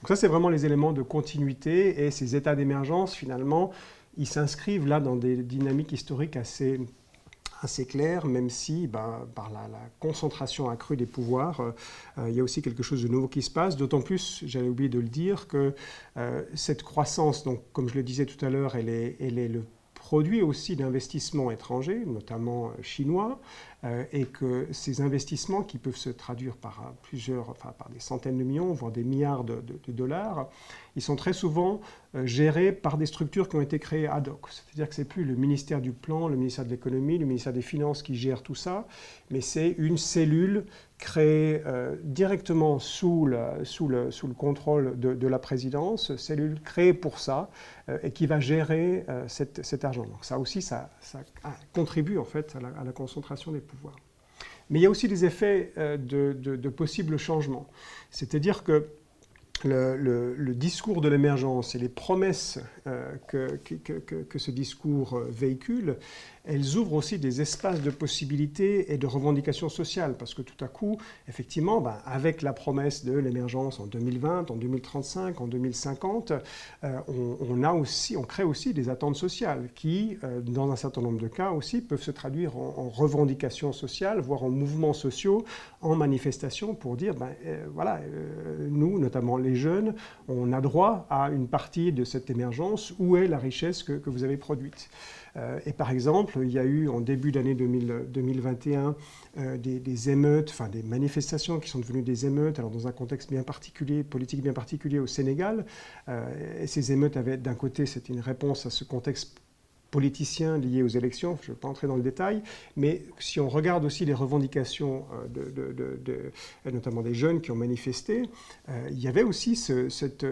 Donc 0.00 0.08
ça, 0.08 0.16
c'est 0.16 0.28
vraiment 0.28 0.48
les 0.48 0.66
éléments 0.66 0.92
de 0.92 1.02
continuité 1.02 2.04
et 2.04 2.10
ces 2.10 2.36
états 2.36 2.56
d'émergence, 2.56 3.14
finalement, 3.14 3.70
ils 4.16 4.26
s'inscrivent 4.26 4.86
là 4.86 5.00
dans 5.00 5.16
des 5.16 5.36
dynamiques 5.36 5.92
historiques 5.92 6.36
assez, 6.36 6.80
assez 7.62 7.86
claires, 7.86 8.26
même 8.26 8.50
si 8.50 8.86
ben, 8.86 9.26
par 9.34 9.50
la, 9.50 9.68
concentration 10.00 10.68
accrue 10.68 10.96
des 10.96 11.06
pouvoirs, 11.06 11.60
euh, 11.60 11.70
euh, 12.18 12.28
il 12.28 12.34
y 12.34 12.40
a 12.40 12.42
aussi 12.42 12.62
quelque 12.62 12.82
chose 12.82 13.02
de 13.02 13.08
nouveau 13.08 13.28
qui 13.28 13.42
se 13.42 13.50
passe, 13.50 13.76
d'autant 13.76 14.02
plus, 14.02 14.42
j'avais 14.46 14.68
oublié 14.68 14.88
de 14.88 14.98
le 14.98 15.08
dire, 15.08 15.46
que 15.48 15.74
euh, 16.16 16.42
cette 16.54 16.82
croissance, 16.82 17.44
donc, 17.44 17.60
comme 17.72 17.88
je 17.88 17.94
le 17.94 18.02
disais 18.02 18.26
tout 18.26 18.44
à 18.44 18.50
l'heure, 18.50 18.76
elle 18.76 18.88
est, 18.88 19.16
elle 19.20 19.38
est 19.38 19.48
le 19.48 19.64
produit 19.94 20.42
aussi 20.42 20.76
d'investissements 20.76 21.50
étrangers, 21.50 22.02
notamment 22.04 22.72
chinois, 22.82 23.40
et 24.12 24.26
que 24.26 24.68
ces 24.70 25.00
investissements 25.00 25.62
qui 25.62 25.76
peuvent 25.76 25.96
se 25.96 26.10
traduire 26.10 26.56
par 26.56 26.94
plusieurs, 27.02 27.50
enfin, 27.50 27.72
par 27.76 27.88
des 27.90 27.98
centaines 27.98 28.38
de 28.38 28.44
millions, 28.44 28.72
voire 28.72 28.92
des 28.92 29.02
milliards 29.02 29.42
de, 29.42 29.62
dollars, 29.88 30.48
ils 30.96 31.02
sont 31.02 31.16
très 31.16 31.32
souvent 31.32 31.80
euh, 32.14 32.26
gérés 32.26 32.72
par 32.72 32.98
des 32.98 33.06
structures 33.06 33.48
qui 33.48 33.56
ont 33.56 33.60
été 33.60 33.78
créées 33.78 34.06
ad 34.06 34.28
hoc. 34.28 34.46
C'est-à-dire 34.50 34.88
que 34.88 34.94
ce 34.94 35.00
n'est 35.00 35.06
plus 35.06 35.24
le 35.24 35.34
ministère 35.34 35.80
du 35.80 35.92
Plan, 35.92 36.28
le 36.28 36.36
ministère 36.36 36.64
de 36.64 36.70
l'Économie, 36.70 37.18
le 37.18 37.24
ministère 37.24 37.52
des 37.52 37.62
Finances 37.62 38.02
qui 38.02 38.14
gère 38.14 38.42
tout 38.42 38.54
ça, 38.54 38.86
mais 39.30 39.40
c'est 39.40 39.74
une 39.78 39.96
cellule 39.96 40.66
créée 40.98 41.62
euh, 41.66 41.96
directement 42.04 42.78
sous 42.78 43.26
le, 43.26 44.34
contrôle 44.34 44.98
de, 44.98 45.26
la 45.26 45.38
présidence, 45.38 46.14
cellule 46.16 46.60
créée 46.62 46.92
pour 46.92 47.18
ça, 47.18 47.50
euh, 47.88 47.98
et 48.02 48.12
qui 48.12 48.26
va 48.26 48.38
gérer 48.38 49.06
cet 49.26 49.84
argent. 49.84 50.04
Donc 50.04 50.24
ça 50.24 50.38
aussi, 50.38 50.60
ça, 50.62 50.90
contribue 51.72 52.18
en 52.18 52.24
fait 52.24 52.54
à 52.56 52.84
la, 52.84 52.92
concentration 52.92 53.52
des 53.52 53.60
pouvoirs. 53.60 53.71
Mais 54.70 54.78
il 54.78 54.82
y 54.82 54.86
a 54.86 54.90
aussi 54.90 55.08
des 55.08 55.24
effets 55.24 55.72
de, 55.76 56.32
de 56.32 56.68
possibles 56.68 57.18
changements. 57.18 57.68
C'est-à-dire 58.10 58.64
que 58.64 58.86
le, 59.64 60.52
discours 60.54 61.00
de 61.00 61.08
l'émergence 61.08 61.74
et 61.74 61.78
les 61.78 61.88
promesses 61.88 62.58
euh, 62.86 63.12
que, 63.28 63.56
que, 63.58 64.38
ce 64.38 64.50
discours 64.50 65.14
euh, 65.14 65.28
véhicule 65.30 65.96
elles 66.44 66.76
ouvrent 66.76 66.94
aussi 66.94 67.18
des 67.18 67.40
espaces 67.40 67.80
de 67.82 67.90
possibilités 67.90 68.92
et 68.92 68.98
de 68.98 69.06
revendications 69.06 69.68
sociales, 69.68 70.16
parce 70.18 70.34
que 70.34 70.42
tout 70.42 70.64
à 70.64 70.68
coup, 70.68 70.96
effectivement, 71.28 71.80
ben, 71.80 71.98
avec 72.04 72.42
la 72.42 72.52
promesse 72.52 73.04
de 73.04 73.16
l'émergence 73.16 73.78
en 73.78 73.86
2020, 73.86 74.50
en 74.50 74.56
2035, 74.56 75.40
en 75.40 75.46
2050, 75.46 76.32
euh, 76.84 76.98
on, 77.08 78.22
crée 78.22 78.42
aussi 78.42 78.74
des 78.74 78.88
attentes 78.88 79.16
sociales 79.16 79.68
qui, 79.74 80.16
euh, 80.24 80.40
dans 80.40 80.72
un 80.72 80.76
certain 80.76 81.00
nombre 81.00 81.20
de 81.20 81.28
cas 81.28 81.50
aussi, 81.50 81.80
peuvent 81.80 82.02
se 82.02 82.10
traduire 82.10 82.56
en, 82.56 82.88
revendications 82.88 83.72
sociales, 83.72 84.20
voire 84.20 84.42
en 84.42 84.50
mouvements 84.50 84.92
sociaux, 84.92 85.44
en 85.80 85.94
manifestations 85.94 86.74
pour 86.74 86.96
dire, 86.96 87.14
ben, 87.14 87.30
euh, 87.46 87.66
voilà, 87.72 88.00
nous, 88.68 88.98
notamment 88.98 89.36
les 89.36 89.54
jeunes, 89.54 89.94
on 90.28 90.52
a 90.52 90.60
droit 90.60 91.06
à 91.08 91.30
une 91.30 91.46
partie 91.46 91.92
de 91.92 92.04
cette 92.04 92.30
émergence, 92.30 92.94
où 92.98 93.16
est 93.16 93.28
la 93.28 93.38
richesse 93.38 93.82
que 93.82 94.10
vous 94.10 94.24
avez 94.24 94.36
produite 94.36 94.90
et 95.64 95.72
par 95.72 95.90
exemple, 95.90 96.38
il 96.42 96.50
y 96.50 96.58
a 96.58 96.64
eu 96.64 96.88
en 96.88 97.00
début 97.00 97.32
d'année 97.32 97.54
2021 97.54 98.94
euh, 99.38 99.56
des, 99.56 100.10
émeutes, 100.10 100.50
enfin 100.50 100.68
des 100.68 100.82
manifestations 100.82 101.58
qui 101.58 101.70
sont 101.70 101.78
devenues 101.78 102.02
des 102.02 102.26
émeutes, 102.26 102.58
alors 102.58 102.70
dans 102.70 102.86
un 102.86 102.92
contexte 102.92 103.30
bien 103.30 103.42
particulier, 103.42 104.04
politique 104.04 104.42
bien 104.42 104.52
particulier 104.52 104.98
au 104.98 105.06
Sénégal. 105.06 105.64
Euh, 106.08 106.62
et 106.62 106.66
ces 106.66 106.92
émeutes 106.92 107.16
avaient 107.16 107.38
d'un 107.38 107.54
côté, 107.54 107.86
c'était 107.86 108.12
une 108.12 108.20
réponse 108.20 108.66
à 108.66 108.70
ce 108.70 108.84
contexte 108.84 109.41
politiciens 109.92 110.56
liés 110.56 110.82
aux 110.82 110.88
élections, 110.88 111.38
je 111.42 111.50
ne 111.50 111.54
vais 111.54 111.60
pas 111.60 111.68
entrer 111.68 111.86
dans 111.86 111.96
le 111.96 112.02
détail, 112.02 112.42
mais 112.76 113.02
si 113.18 113.38
on 113.38 113.48
regarde 113.48 113.84
aussi 113.84 114.06
les 114.06 114.14
revendications, 114.14 115.04
euh, 115.36 116.30
notamment 116.72 117.02
des 117.02 117.14
jeunes 117.14 117.42
qui 117.42 117.50
ont 117.50 117.56
manifesté, 117.56 118.22
euh, 118.70 118.88
il 118.90 118.98
y 118.98 119.06
avait 119.06 119.22
aussi 119.22 119.54
cette, 119.54 120.24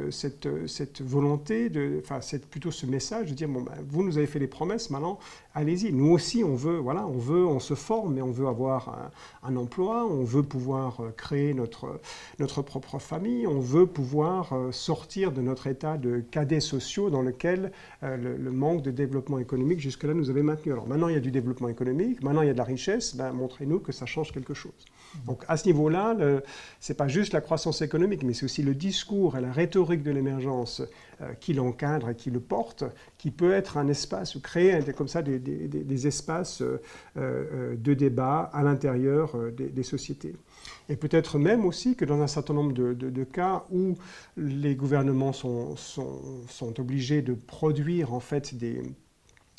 volonté, 1.02 1.70
enfin 2.02 2.20
plutôt 2.50 2.70
ce 2.70 2.86
message 2.86 3.28
de 3.28 3.34
dire, 3.34 3.48
bon, 3.48 3.60
ben, 3.60 3.74
vous 3.86 4.02
nous 4.02 4.16
avez 4.16 4.26
fait 4.26 4.38
des 4.38 4.48
promesses, 4.48 4.88
maintenant 4.88 5.18
allez-y. 5.54 5.92
Nous 5.92 6.10
aussi, 6.10 6.42
on 6.42 6.54
veut, 6.54 6.78
voilà, 6.78 7.06
on 7.06 7.18
veut, 7.18 7.44
on 7.44 7.60
se 7.60 7.74
forme, 7.74 8.14
mais 8.14 8.22
on 8.22 8.30
veut 8.30 8.46
avoir 8.46 9.10
un, 9.42 9.56
emploi, 9.56 10.06
on 10.06 10.24
veut 10.24 10.44
pouvoir 10.44 11.00
euh, 11.00 11.10
créer 11.10 11.52
notre, 11.52 12.00
notre 12.38 12.62
propre 12.62 12.98
famille, 12.98 13.46
on 13.46 13.60
veut 13.60 13.86
pouvoir 13.86 14.54
sortir 14.70 15.32
de 15.32 15.42
notre 15.42 15.66
état 15.66 15.98
de 15.98 16.20
cadets 16.20 16.60
sociaux 16.60 17.10
dans 17.10 17.20
lequel 17.20 17.72
le, 18.00 18.36
le 18.36 18.52
manque 18.52 18.82
de 18.82 18.90
développement 18.90 19.38
économique 19.38 19.49
économique 19.50 19.80
jusque-là 19.80 20.14
nous 20.14 20.30
avait 20.30 20.44
maintenu. 20.44 20.72
Alors 20.72 20.86
maintenant 20.86 21.08
il 21.08 21.14
y 21.14 21.16
a 21.16 21.20
du 21.20 21.32
développement 21.32 21.68
économique, 21.68 22.22
maintenant 22.22 22.42
il 22.42 22.46
y 22.46 22.50
a 22.50 22.52
de 22.52 22.58
la 22.58 22.64
richesse, 22.64 23.16
ben, 23.16 23.32
montrez-nous 23.32 23.80
que 23.80 23.90
ça 23.90 24.06
change 24.06 24.32
quelque 24.32 24.54
chose. 24.54 24.84
Donc 25.26 25.44
à 25.48 25.56
ce 25.56 25.66
niveau-là, 25.66 26.16
ce 26.80 26.92
n'est 26.92 26.96
pas 26.96 27.08
juste 27.08 27.32
la 27.32 27.40
croissance 27.40 27.82
économique, 27.82 28.22
mais 28.22 28.32
c'est 28.32 28.44
aussi 28.44 28.62
le 28.62 28.74
discours 28.74 29.36
et 29.36 29.40
la 29.40 29.50
rhétorique 29.50 30.04
de 30.04 30.12
l'émergence 30.12 30.82
euh, 31.20 31.34
qui 31.40 31.52
l'encadre 31.52 32.10
et 32.10 32.14
qui 32.14 32.30
le 32.30 32.38
porte, 32.40 32.84
qui 33.18 33.30
peut 33.30 33.52
être 33.52 33.76
un 33.76 33.88
espace, 33.88 34.36
ou 34.36 34.40
créer 34.40 34.78
comme 34.96 35.08
ça 35.08 35.20
des, 35.20 36.06
espaces 36.06 36.62
euh, 36.62 36.80
euh, 37.16 37.74
de 37.76 37.92
débat 37.94 38.50
à 38.52 38.62
l'intérieur 38.62 39.36
des, 39.52 39.82
sociétés. 39.82 40.36
Et 40.88 40.96
peut-être 40.96 41.38
même 41.38 41.66
aussi 41.66 41.96
que 41.96 42.04
dans 42.04 42.20
un 42.20 42.26
certain 42.26 42.54
nombre 42.54 42.72
de, 42.72 43.24
cas 43.24 43.64
où 43.70 43.96
les 44.36 44.76
gouvernements 44.76 45.32
sont, 45.32 45.74
sont 45.76 46.80
obligés 46.80 47.22
de 47.22 47.34
produire 47.34 48.14
en 48.14 48.20
fait 48.20 48.54
des 48.54 48.80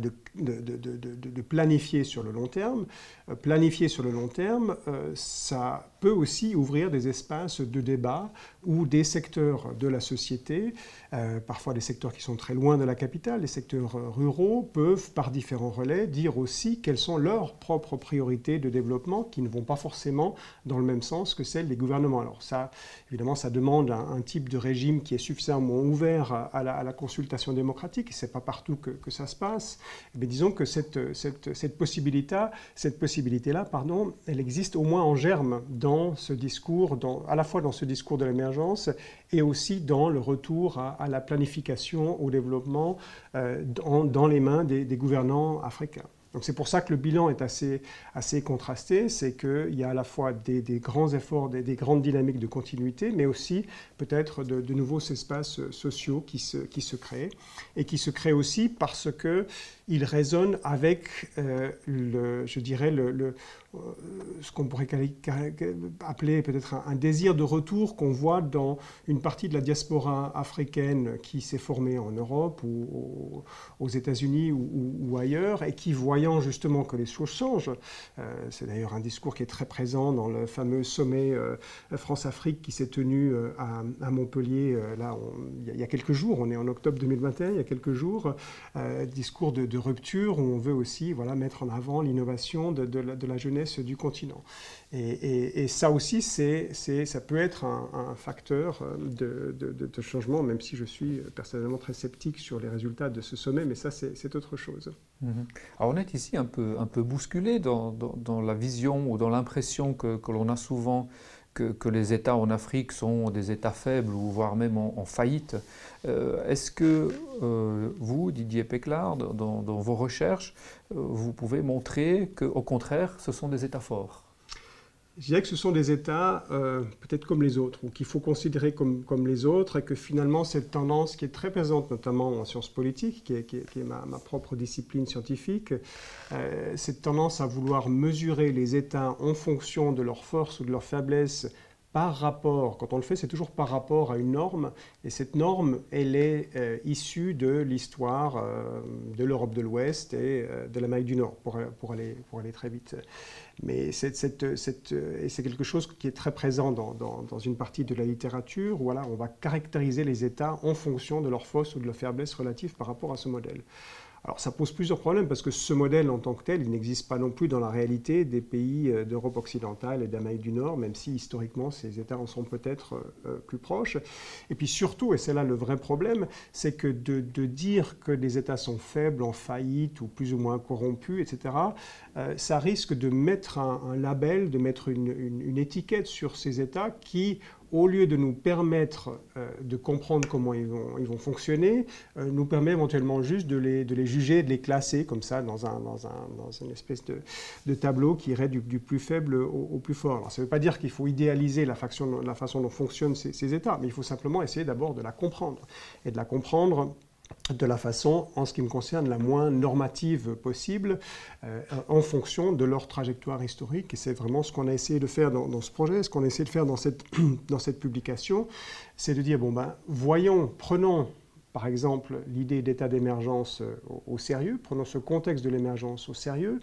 de, 0.00 1.42
planifier 1.42 2.04
sur 2.04 2.22
le 2.22 2.32
long 2.32 2.46
terme. 2.46 2.86
Euh, 3.28 3.34
planifier 3.34 3.88
sur 3.88 4.02
le 4.02 4.10
long 4.10 4.28
terme, 4.28 4.76
euh, 4.88 5.12
ça 5.14 5.90
peut 6.00 6.10
aussi 6.10 6.54
ouvrir 6.54 6.90
des 6.90 7.08
espaces 7.08 7.60
de 7.60 7.80
débat 7.80 8.30
où 8.64 8.86
des 8.86 9.04
secteurs 9.04 9.74
de 9.74 9.88
la 9.88 10.00
société, 10.00 10.74
euh, 11.12 11.40
parfois 11.40 11.74
des 11.74 11.80
secteurs 11.80 12.12
qui 12.12 12.22
sont 12.22 12.36
très 12.36 12.54
loin 12.54 12.76
de 12.78 12.84
la 12.84 12.94
capitale, 12.94 13.40
les 13.40 13.46
secteurs 13.46 14.14
ruraux, 14.14 14.62
peuvent 14.62 15.10
par 15.12 15.30
différents 15.30 15.70
relais 15.70 16.06
dire 16.06 16.38
aussi 16.38 16.80
quelles 16.80 16.98
sont 16.98 17.16
leurs 17.16 17.54
propres 17.54 17.96
priorités 17.96 18.58
de 18.58 18.68
développement 18.68 19.24
qui 19.24 19.42
ne 19.42 19.48
vont 19.48 19.62
pas 19.62 19.76
forcément 19.76 20.34
dans 20.66 20.78
le 20.78 20.84
même 20.84 21.02
sens 21.02 21.34
que 21.34 21.44
celles 21.44 21.68
des 21.68 21.76
gouvernements. 21.76 22.20
Alors 22.20 22.42
ça, 22.42 22.70
évidemment, 23.08 23.34
ça 23.34 23.50
demande 23.50 23.90
un, 23.90 24.20
type 24.24 24.48
de 24.48 24.56
régime 24.56 25.02
qui 25.02 25.14
est 25.14 25.18
suffisamment 25.18 25.80
ouvert 25.80 26.48
à, 26.52 26.62
la, 26.62 26.92
consultation 26.94 27.52
démocratique, 27.52 28.12
ce 28.12 28.24
n'est 28.24 28.32
pas 28.32 28.40
partout 28.40 28.76
que 28.76 29.10
ça 29.10 29.26
se 29.26 29.36
passe. 29.36 29.78
Mais 30.14 30.26
disons 30.26 30.52
que 30.52 30.64
cette, 30.64 31.14
cette, 31.14 31.54
cette 31.54 31.76
possibilité, 31.76 32.46
cette 32.74 32.98
possibilité-là, 32.98 33.68
elle 34.26 34.40
existe 34.40 34.76
au 34.76 34.82
moins 34.82 35.02
en 35.02 35.16
germe 35.16 35.62
dans 35.68 36.16
ce 36.16 36.32
discours, 36.32 36.98
à 37.28 37.34
la 37.34 37.44
fois 37.44 37.60
dans 37.60 37.72
ce 37.72 37.84
discours 37.84 38.18
de 38.18 38.24
l'émergence 38.24 38.90
et 39.32 39.42
aussi 39.42 39.80
dans 39.80 40.08
le 40.08 40.20
retour 40.20 40.78
à, 40.78 41.08
la 41.08 41.20
planification, 41.20 42.22
au 42.22 42.30
développement 42.30 42.96
euh, 43.34 43.62
dans, 43.64 44.26
les 44.26 44.40
mains 44.40 44.64
des 44.64 44.96
gouvernants 44.96 45.60
africains. 45.60 46.08
Donc 46.34 46.42
c'est 46.42 46.52
pour 46.52 46.66
ça 46.66 46.80
que 46.80 46.92
le 46.92 46.96
bilan 46.96 47.30
est 47.30 47.42
assez, 47.42 47.80
assez 48.12 48.42
contrasté, 48.42 49.08
c'est 49.08 49.34
qu'il 49.36 49.74
y 49.74 49.84
a 49.84 49.90
à 49.90 49.94
la 49.94 50.02
fois 50.02 50.32
des, 50.32 50.62
grands 50.80 51.14
efforts, 51.14 51.48
des, 51.48 51.76
grandes 51.76 52.02
dynamiques 52.02 52.40
de 52.40 52.48
continuité, 52.48 53.12
mais 53.12 53.24
aussi 53.24 53.64
peut-être 53.98 54.42
de, 54.42 54.74
nouveaux 54.74 54.98
espaces 54.98 55.70
sociaux 55.70 56.24
qui 56.26 56.40
se, 56.40 56.58
qui 56.58 56.80
se 56.82 56.96
créent, 56.96 57.30
et 57.76 57.84
qui 57.84 57.98
se 57.98 58.10
créent 58.10 58.32
aussi 58.32 58.68
parce 58.68 59.08
qu'ils 59.12 60.04
résonnent 60.04 60.58
avec, 60.64 61.08
euh, 61.38 61.70
le, 61.86 62.44
je 62.46 62.58
dirais, 62.58 62.90
le, 62.90 63.36
ce 64.40 64.52
qu'on 64.52 64.66
pourrait 64.66 64.86
appeler 66.00 66.42
peut-être 66.42 66.74
un, 66.86 66.94
désir 66.94 67.34
de 67.34 67.42
retour 67.42 67.96
qu'on 67.96 68.10
voit 68.10 68.42
dans 68.42 68.78
une 69.08 69.20
partie 69.20 69.48
de 69.48 69.54
la 69.54 69.60
diaspora 69.60 70.36
africaine 70.38 71.18
qui 71.22 71.40
s'est 71.40 71.58
formée 71.58 71.98
en 71.98 72.10
Europe 72.10 72.62
ou 72.62 73.42
aux 73.80 73.88
États-Unis 73.88 74.52
ou, 74.52 75.16
ailleurs 75.18 75.62
et 75.62 75.74
qui, 75.74 75.92
voyant 75.92 76.40
justement 76.40 76.84
que 76.84 76.96
les 76.96 77.06
choses 77.06 77.30
changent, 77.30 77.70
euh, 78.18 78.46
c'est 78.50 78.66
d'ailleurs 78.66 78.94
un 78.94 79.00
discours 79.00 79.34
qui 79.34 79.42
est 79.42 79.46
très 79.46 79.64
présent 79.64 80.12
dans 80.12 80.28
le 80.28 80.46
fameux 80.46 80.82
sommet 80.82 81.30
euh, 81.32 81.56
France-Afrique 81.94 82.60
qui 82.62 82.72
s'est 82.72 82.88
tenu 82.88 83.32
à, 83.58 84.10
Montpellier 84.10 84.76
là, 84.98 85.16
il 85.66 85.78
y 85.78 85.82
a 85.82 85.86
quelques 85.86 86.12
jours, 86.12 86.38
on 86.40 86.50
est 86.50 86.56
en 86.56 86.68
octobre 86.68 86.98
2021, 86.98 87.50
il 87.50 87.56
y 87.56 87.60
a 87.60 87.64
quelques 87.64 87.92
jours, 87.92 88.34
discours 89.12 89.52
de, 89.52 89.78
rupture 89.78 90.38
où 90.38 90.42
on 90.42 90.58
veut 90.58 90.72
aussi 90.72 91.12
voilà, 91.12 91.34
mettre 91.34 91.62
en 91.62 91.68
avant 91.68 92.00
l'innovation 92.02 92.72
de 92.72 93.26
la 93.26 93.36
jeunesse 93.36 93.63
du 93.80 93.96
continent. 93.96 94.42
Et, 94.92 95.66
ça 95.66 95.90
aussi, 95.90 96.22
c'est, 96.22 96.72
ça 96.72 97.20
peut 97.20 97.36
être 97.36 97.64
un, 97.64 98.14
facteur 98.14 98.82
euh, 98.82 98.96
de, 98.96 100.00
changement, 100.02 100.42
même 100.42 100.60
si 100.60 100.76
je 100.76 100.84
suis 100.84 101.20
personnellement 101.34 101.78
très 101.78 101.94
sceptique 101.94 102.38
sur 102.38 102.60
les 102.60 102.68
résultats 102.68 103.08
de 103.08 103.20
ce 103.20 103.34
sommet, 103.36 103.64
mais 103.64 103.74
ça, 103.74 103.90
c'est, 103.90 104.36
autre 104.36 104.56
chose. 104.56 104.92
Mhm. 105.20 105.46
Alors 105.78 105.92
on 105.92 105.96
est 105.96 106.14
ici 106.14 106.36
un 106.36 106.44
peu, 106.44 106.76
un 106.78 106.86
peu 106.86 107.02
bousculé 107.02 107.58
dans, 107.58 107.96
la 108.44 108.54
vision 108.54 109.10
ou 109.10 109.18
dans 109.18 109.30
l'impression 109.30 109.94
que, 109.94 110.20
l'on 110.28 110.48
a 110.48 110.56
souvent 110.56 111.08
que, 111.54 111.88
les 111.88 112.12
États 112.12 112.36
en 112.36 112.50
Afrique 112.50 112.92
sont 112.92 113.30
des 113.30 113.50
États 113.50 113.70
faibles 113.70 114.12
ou 114.12 114.30
voire 114.30 114.56
même 114.56 114.76
en, 114.76 115.04
faillite. 115.04 115.56
Euh, 116.06 116.46
est-ce 116.48 116.70
que 116.70 117.10
euh, 117.42 117.88
vous, 117.98 118.32
Didier 118.32 118.64
Péclard, 118.64 119.16
dans, 119.16 119.62
vos 119.62 119.94
recherches, 119.94 120.54
euh, 120.92 120.96
vous 120.98 121.32
pouvez 121.32 121.62
montrer 121.62 122.32
qu'au 122.36 122.62
contraire, 122.62 123.14
ce 123.18 123.32
sont 123.32 123.48
des 123.48 123.64
États 123.64 123.80
forts? 123.80 124.23
Je 125.18 125.26
dirais 125.26 125.42
que 125.42 125.48
ce 125.48 125.56
sont 125.56 125.72
des 125.72 125.90
États 125.90 126.44
peut-être 126.48 127.26
comme 127.26 127.42
les 127.42 127.58
autres, 127.58 127.80
ou 127.84 127.90
qu'il 127.90 128.06
faut 128.06 128.20
considérer 128.20 128.74
comme, 128.74 129.26
les 129.26 129.46
autres, 129.46 129.78
et 129.78 129.82
que 129.82 129.94
finalement 129.94 130.44
cette 130.44 130.70
tendance 130.70 131.16
qui 131.16 131.24
est 131.24 131.28
très 131.28 131.50
présente, 131.50 131.90
notamment 131.90 132.28
en 132.28 132.44
sciences 132.44 132.68
politiques, 132.68 133.24
qui 133.24 133.56
est, 133.56 133.76
ma, 133.84 134.04
ma, 134.06 134.18
propre 134.18 134.56
discipline 134.56 135.06
scientifique, 135.06 135.74
cette 136.76 137.02
tendance 137.02 137.40
à 137.40 137.46
vouloir 137.46 137.88
mesurer 137.88 138.52
les 138.52 138.76
États 138.76 139.16
en 139.20 139.34
fonction 139.34 139.92
de 139.92 140.02
leurs 140.02 140.24
forces 140.24 140.60
ou 140.60 140.64
de 140.64 140.70
leurs 140.70 140.84
faiblesses 140.84 141.48
par 141.94 142.16
rapport, 142.16 142.76
quand 142.76 142.92
on 142.92 142.96
le 142.96 143.04
fait, 143.04 143.14
c'est 143.14 143.28
toujours 143.28 143.52
par 143.52 143.68
rapport 143.68 144.10
à 144.10 144.18
une 144.18 144.32
norme, 144.32 144.72
et 145.04 145.10
cette 145.10 145.36
norme, 145.36 145.78
elle 145.92 146.16
est 146.16 146.50
euh, 146.56 146.78
issue 146.84 147.34
de 147.34 147.58
l'histoire 147.58 148.36
euh, 148.36 148.80
de 149.16 149.22
l'Europe 149.22 149.54
de 149.54 149.60
l'Ouest 149.60 150.12
et 150.12 150.44
euh, 150.50 150.66
de 150.66 150.80
l'Amérique 150.80 151.06
du 151.06 151.14
Nord, 151.14 151.36
pour, 151.36 151.56
pour, 151.78 151.92
aller, 151.92 152.16
pour 152.28 152.40
aller 152.40 152.50
très 152.50 152.68
vite. 152.68 152.96
Mais 153.62 153.92
cette, 153.92 154.16
cette, 154.16 154.56
cette, 154.56 154.90
et 154.90 155.28
c'est 155.28 155.44
quelque 155.44 155.62
chose 155.62 155.86
qui 155.86 156.08
est 156.08 156.16
très 156.16 156.34
présent 156.34 156.72
dans, 156.72 156.94
dans, 156.94 157.38
une 157.38 157.56
partie 157.56 157.84
de 157.84 157.94
la 157.94 158.04
littérature, 158.04 158.80
où 158.80 158.84
voilà, 158.86 159.06
on 159.06 159.14
va 159.14 159.28
caractériser 159.28 160.02
les 160.02 160.24
États 160.24 160.58
en 160.64 160.74
fonction 160.74 161.20
de 161.20 161.28
leur 161.28 161.46
force 161.46 161.76
ou 161.76 161.78
de 161.78 161.86
leur 161.86 161.94
faiblesse 161.94 162.34
relative 162.34 162.74
par 162.74 162.88
rapport 162.88 163.12
à 163.12 163.16
ce 163.16 163.28
modèle. 163.28 163.62
Alors 164.24 164.40
ça 164.40 164.50
pose 164.50 164.72
plusieurs 164.72 165.00
problèmes 165.00 165.28
parce 165.28 165.42
que 165.42 165.50
ce 165.50 165.74
modèle 165.74 166.08
en 166.08 166.18
tant 166.18 166.32
que 166.32 166.42
tel, 166.42 166.62
il 166.62 166.70
n'existe 166.70 167.08
pas 167.08 167.18
non 167.18 167.30
plus 167.30 167.46
dans 167.46 167.60
la 167.60 167.68
réalité 167.68 168.24
des 168.24 168.40
pays 168.40 168.90
euh, 168.90 169.04
d'Europe 169.04 169.36
occidentale 169.36 170.02
et 170.02 170.06
d'Amérique 170.06 170.40
du 170.40 170.52
Nord, 170.52 170.78
même 170.78 170.94
si 170.94 171.14
historiquement 171.14 171.70
ces 171.70 172.00
États 172.00 172.16
en 172.16 172.26
sont 172.26 172.42
peut-être 172.42 172.94
euh, 172.94 173.00
euh, 173.26 173.38
plus 173.38 173.58
proches. 173.58 173.98
Et 174.48 174.54
puis 174.54 174.66
surtout, 174.66 175.12
et 175.12 175.18
c'est 175.18 175.34
là 175.34 175.44
le 175.44 175.54
vrai 175.54 175.76
problème, 175.76 176.26
c'est 176.52 176.74
que 176.74 176.88
de, 176.88 177.20
dire 177.44 178.00
que 178.00 178.12
les 178.12 178.38
États 178.38 178.56
sont 178.56 178.78
faibles, 178.78 179.22
en 179.22 179.32
faillite 179.32 180.00
ou 180.00 180.06
plus 180.06 180.32
ou 180.32 180.38
moins 180.38 180.58
corrompus, 180.58 181.20
etc., 181.20 181.54
ça 182.36 182.60
risque 182.60 182.94
de 182.94 183.10
mettre 183.10 183.58
un, 183.58 183.96
label, 183.96 184.48
de 184.48 184.58
mettre 184.58 184.88
une 184.88 185.58
étiquette 185.58 186.06
sur 186.06 186.36
ces 186.36 186.60
États 186.60 186.90
qui 186.90 187.40
au 187.74 187.88
lieu 187.88 188.06
de 188.06 188.16
nous 188.16 188.32
permettre 188.32 189.10
euh, 189.36 189.50
de 189.60 189.76
comprendre 189.76 190.28
comment 190.28 190.54
ils 190.54 190.68
vont, 190.68 190.96
ils 190.96 191.08
vont 191.08 191.18
fonctionner, 191.18 191.86
euh, 192.16 192.30
nous 192.30 192.46
permet 192.46 192.70
éventuellement 192.70 193.20
juste 193.20 193.48
de 193.48 193.56
les, 193.56 193.84
de 193.84 193.96
les, 193.96 194.06
juger, 194.06 194.44
de 194.44 194.48
les 194.48 194.60
classer 194.60 195.04
comme 195.04 195.22
ça 195.22 195.42
dans, 195.42 195.66
un, 195.66 195.80
dans, 195.80 196.06
un, 196.06 196.28
dans 196.38 196.52
une 196.52 196.70
espèce 196.70 197.04
de, 197.04 197.20
de, 197.66 197.74
tableau 197.74 198.14
qui 198.14 198.30
irait 198.30 198.48
du, 198.48 198.60
plus 198.78 199.00
faible 199.00 199.34
au, 199.34 199.80
plus 199.80 199.94
fort. 199.94 200.18
Alors, 200.18 200.30
ça 200.30 200.40
ne 200.40 200.46
veut 200.46 200.50
pas 200.50 200.60
dire 200.60 200.78
qu'il 200.78 200.90
faut 200.90 201.08
idéaliser 201.08 201.64
la, 201.64 201.74
faction, 201.74 202.20
la 202.20 202.36
façon 202.36 202.60
dont 202.60 202.68
fonctionnent 202.68 203.16
ces, 203.16 203.32
ces 203.32 203.54
États, 203.54 203.76
mais 203.80 203.88
il 203.88 203.92
faut 203.92 204.04
simplement 204.04 204.40
essayer 204.44 204.64
d'abord 204.64 204.94
de 204.94 205.02
la 205.02 205.10
comprendre. 205.10 205.66
Et 206.04 206.12
de 206.12 206.16
la 206.16 206.24
comprendre 206.24 206.94
de 207.50 207.66
la 207.66 207.76
façon, 207.76 208.28
en 208.36 208.46
ce 208.46 208.54
qui 208.54 208.62
me 208.62 208.68
concerne, 208.68 209.08
la 209.08 209.18
moins 209.18 209.50
normative 209.50 210.34
possible, 210.34 210.98
euh, 211.44 211.60
en 211.88 212.00
fonction 212.00 212.52
de 212.52 212.64
leur 212.64 212.88
trajectoire 212.88 213.42
historique. 213.44 213.92
Et 213.92 213.96
c'est 213.96 214.14
vraiment 214.14 214.42
ce 214.42 214.50
qu'on 214.50 214.66
a 214.66 214.72
essayé 214.72 214.98
de 214.98 215.06
faire 215.06 215.30
dans, 215.30 215.60
ce 215.60 215.70
projet, 215.70 216.02
ce 216.02 216.08
qu'on 216.08 216.22
a 216.22 216.26
essayé 216.26 216.44
de 216.44 216.48
faire 216.48 216.64
dans 216.64 216.76
cette, 216.76 217.04
dans 217.48 217.58
cette 217.58 217.80
publication, 217.80 218.48
c'est 218.96 219.14
de 219.14 219.20
dire, 219.20 219.38
bon 219.38 219.52
ben, 219.52 219.74
voyons, 219.88 220.50
prenons 220.56 221.08
par 221.52 221.66
exemple 221.66 222.20
l'idée 222.26 222.62
d'état 222.62 222.88
d'émergence 222.88 223.60
euh, 223.60 223.76
au, 224.06 224.16
sérieux, 224.16 224.58
prenons 224.62 224.86
ce 224.86 224.98
contexte 224.98 225.44
de 225.44 225.50
l'émergence 225.50 226.08
au 226.08 226.14
sérieux, 226.14 226.60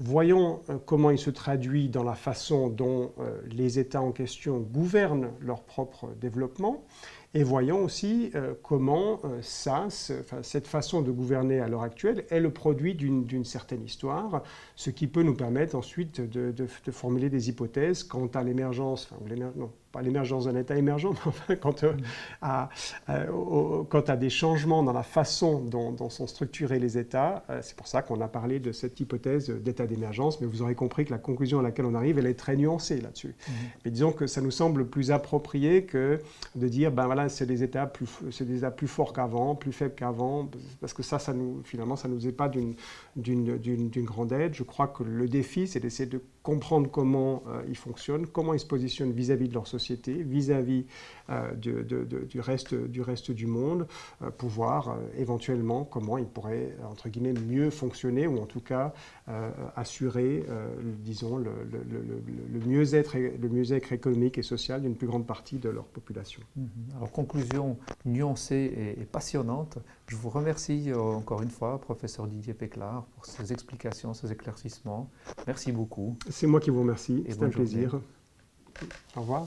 voyons 0.00 0.62
euh, 0.70 0.78
comment 0.84 1.10
il 1.10 1.18
se 1.18 1.30
traduit 1.30 1.90
dans 1.90 2.04
la 2.04 2.14
façon 2.14 2.68
dont 2.68 3.12
les 3.50 3.78
États 3.78 4.00
en 4.00 4.12
question 4.12 4.60
gouvernent 4.60 5.30
leur 5.40 5.62
propre 5.62 6.08
développement, 6.20 6.82
et 7.34 7.44
voyons 7.44 7.82
aussi 7.82 8.30
euh, 8.34 8.54
comment 8.62 9.20
euh, 9.24 9.38
ça, 9.40 9.88
cette 9.90 10.66
façon 10.66 11.00
de 11.00 11.10
gouverner 11.10 11.60
à 11.60 11.68
l'heure 11.68 11.82
actuelle 11.82 12.26
est 12.28 12.40
le 12.40 12.52
produit 12.52 12.94
d'une 12.94 13.44
certaine 13.44 13.84
histoire, 13.84 14.42
ce 14.76 14.90
qui 14.90 15.06
peut 15.06 15.22
nous 15.22 15.34
permettre 15.34 15.74
ensuite 15.74 16.20
de, 16.20 16.66
formuler 16.90 17.30
des 17.30 17.48
hypothèses 17.48 18.02
quant 18.02 18.26
à 18.26 18.42
l'émergence, 18.42 19.10
pas 19.92 20.02
l'émergence 20.02 20.46
d'un 20.46 20.56
État 20.56 20.76
émergent, 20.76 21.10
mais 21.12 21.18
enfin, 21.26 21.56
quant, 21.56 21.74
euh, 21.82 21.92
à, 22.40 22.70
euh, 23.10 23.84
quant, 23.88 24.00
à, 24.00 24.16
des 24.16 24.30
changements 24.30 24.82
dans 24.82 24.92
la 24.92 25.02
façon 25.02 25.60
dont, 25.60 26.08
sont 26.08 26.26
structurés 26.26 26.78
les 26.78 26.98
États. 26.98 27.44
Euh, 27.50 27.60
c'est 27.62 27.76
pour 27.76 27.86
ça 27.86 28.02
qu'on 28.02 28.20
a 28.20 28.28
parlé 28.28 28.58
de 28.58 28.72
cette 28.72 28.98
hypothèse 28.98 29.50
d'État 29.50 29.86
d'émergence, 29.86 30.40
mais 30.40 30.46
vous 30.46 30.62
aurez 30.62 30.74
compris 30.74 31.04
que 31.04 31.10
la 31.10 31.18
conclusion 31.18 31.60
à 31.60 31.62
laquelle 31.62 31.84
on 31.84 31.94
arrive, 31.94 32.18
elle 32.18 32.26
est 32.26 32.38
très 32.38 32.56
nuancée 32.56 33.00
là-dessus. 33.00 33.34
Mhm. 33.46 33.54
Mais 33.84 33.90
disons 33.90 34.12
que 34.12 34.26
ça 34.26 34.40
nous 34.40 34.50
semble 34.50 34.86
plus 34.86 35.10
approprié 35.10 35.84
que 35.84 36.20
de 36.56 36.68
dire, 36.68 36.90
ben 36.90 37.06
voilà, 37.06 37.28
c'est 37.28 37.46
des 37.46 37.62
États 37.62 37.86
plus, 37.86 38.08
c'est 38.30 38.46
des 38.46 38.58
États 38.58 38.70
plus 38.70 38.88
forts 38.88 39.12
qu'avant, 39.12 39.54
plus 39.54 39.72
faibles 39.72 39.94
qu'avant, 39.94 40.48
parce 40.80 40.94
que 40.94 41.02
ça, 41.02 41.18
ça 41.18 41.34
nous, 41.34 41.60
finalement, 41.64 41.96
ça 41.96 42.08
ne 42.08 42.14
nous 42.14 42.26
est 42.26 42.32
pas 42.32 42.48
d'une, 42.48 42.74
d'une, 43.16 43.58
d'une, 43.58 44.04
grande 44.04 44.32
aide. 44.32 44.54
Je 44.54 44.62
crois 44.62 44.88
que 44.88 45.02
le 45.02 45.28
défi, 45.28 45.66
c'est 45.66 45.80
d'essayer 45.80 46.08
de 46.08 46.20
comprendre 46.42 46.90
comment 46.90 47.42
ils 47.68 47.76
fonctionnent, 47.76 48.26
comment 48.26 48.54
ils 48.54 48.60
se 48.60 48.66
positionnent 48.66 49.12
vis-à-vis 49.12 49.48
de 49.48 49.54
leur 49.54 49.66
société, 49.66 50.22
vis-à-vis 50.22 50.86
du, 51.56 52.40
reste, 52.40 52.74
du 52.74 53.00
reste 53.00 53.30
du 53.30 53.46
monde 53.46 53.86
pour 54.38 54.48
voir 54.48 54.96
éventuellement 55.16 55.84
comment 55.84 56.18
il 56.18 56.26
pourrait, 56.26 56.76
entre 56.90 57.08
guillemets, 57.08 57.32
mieux 57.32 57.70
fonctionner 57.70 58.26
ou 58.26 58.40
en 58.40 58.46
tout 58.46 58.60
cas 58.60 58.92
assurer, 59.76 60.44
disons, 61.04 61.36
le, 61.36 61.50
mieux-être 62.66 63.92
économique 63.92 64.38
et 64.38 64.42
social 64.42 64.82
d'une 64.82 64.96
plus 64.96 65.06
grande 65.06 65.26
partie 65.26 65.58
de 65.58 65.68
leur 65.68 65.84
population. 65.84 66.42
Mhm. 66.56 66.68
Alors, 66.96 67.10
conclusion 67.10 67.76
nuancée 68.04 68.96
et, 68.98 69.04
passionnante. 69.04 69.78
Je 70.12 70.16
vous 70.18 70.28
remercie 70.28 70.92
encore 70.94 71.40
une 71.40 71.48
fois, 71.48 71.80
professeur 71.80 72.26
Didier 72.26 72.52
Péclar, 72.52 73.06
pour 73.14 73.24
ces 73.24 73.50
explications, 73.50 74.12
ces 74.12 74.30
éclaircissements. 74.30 75.08
Merci 75.46 75.72
beaucoup. 75.72 76.18
C'est 76.28 76.46
moi 76.46 76.60
qui 76.60 76.68
vous 76.68 76.80
remercie. 76.80 77.24
C'est 77.26 77.42
un 77.42 77.48
plaisir. 77.48 77.98
Au 79.16 79.22
revoir. 79.22 79.46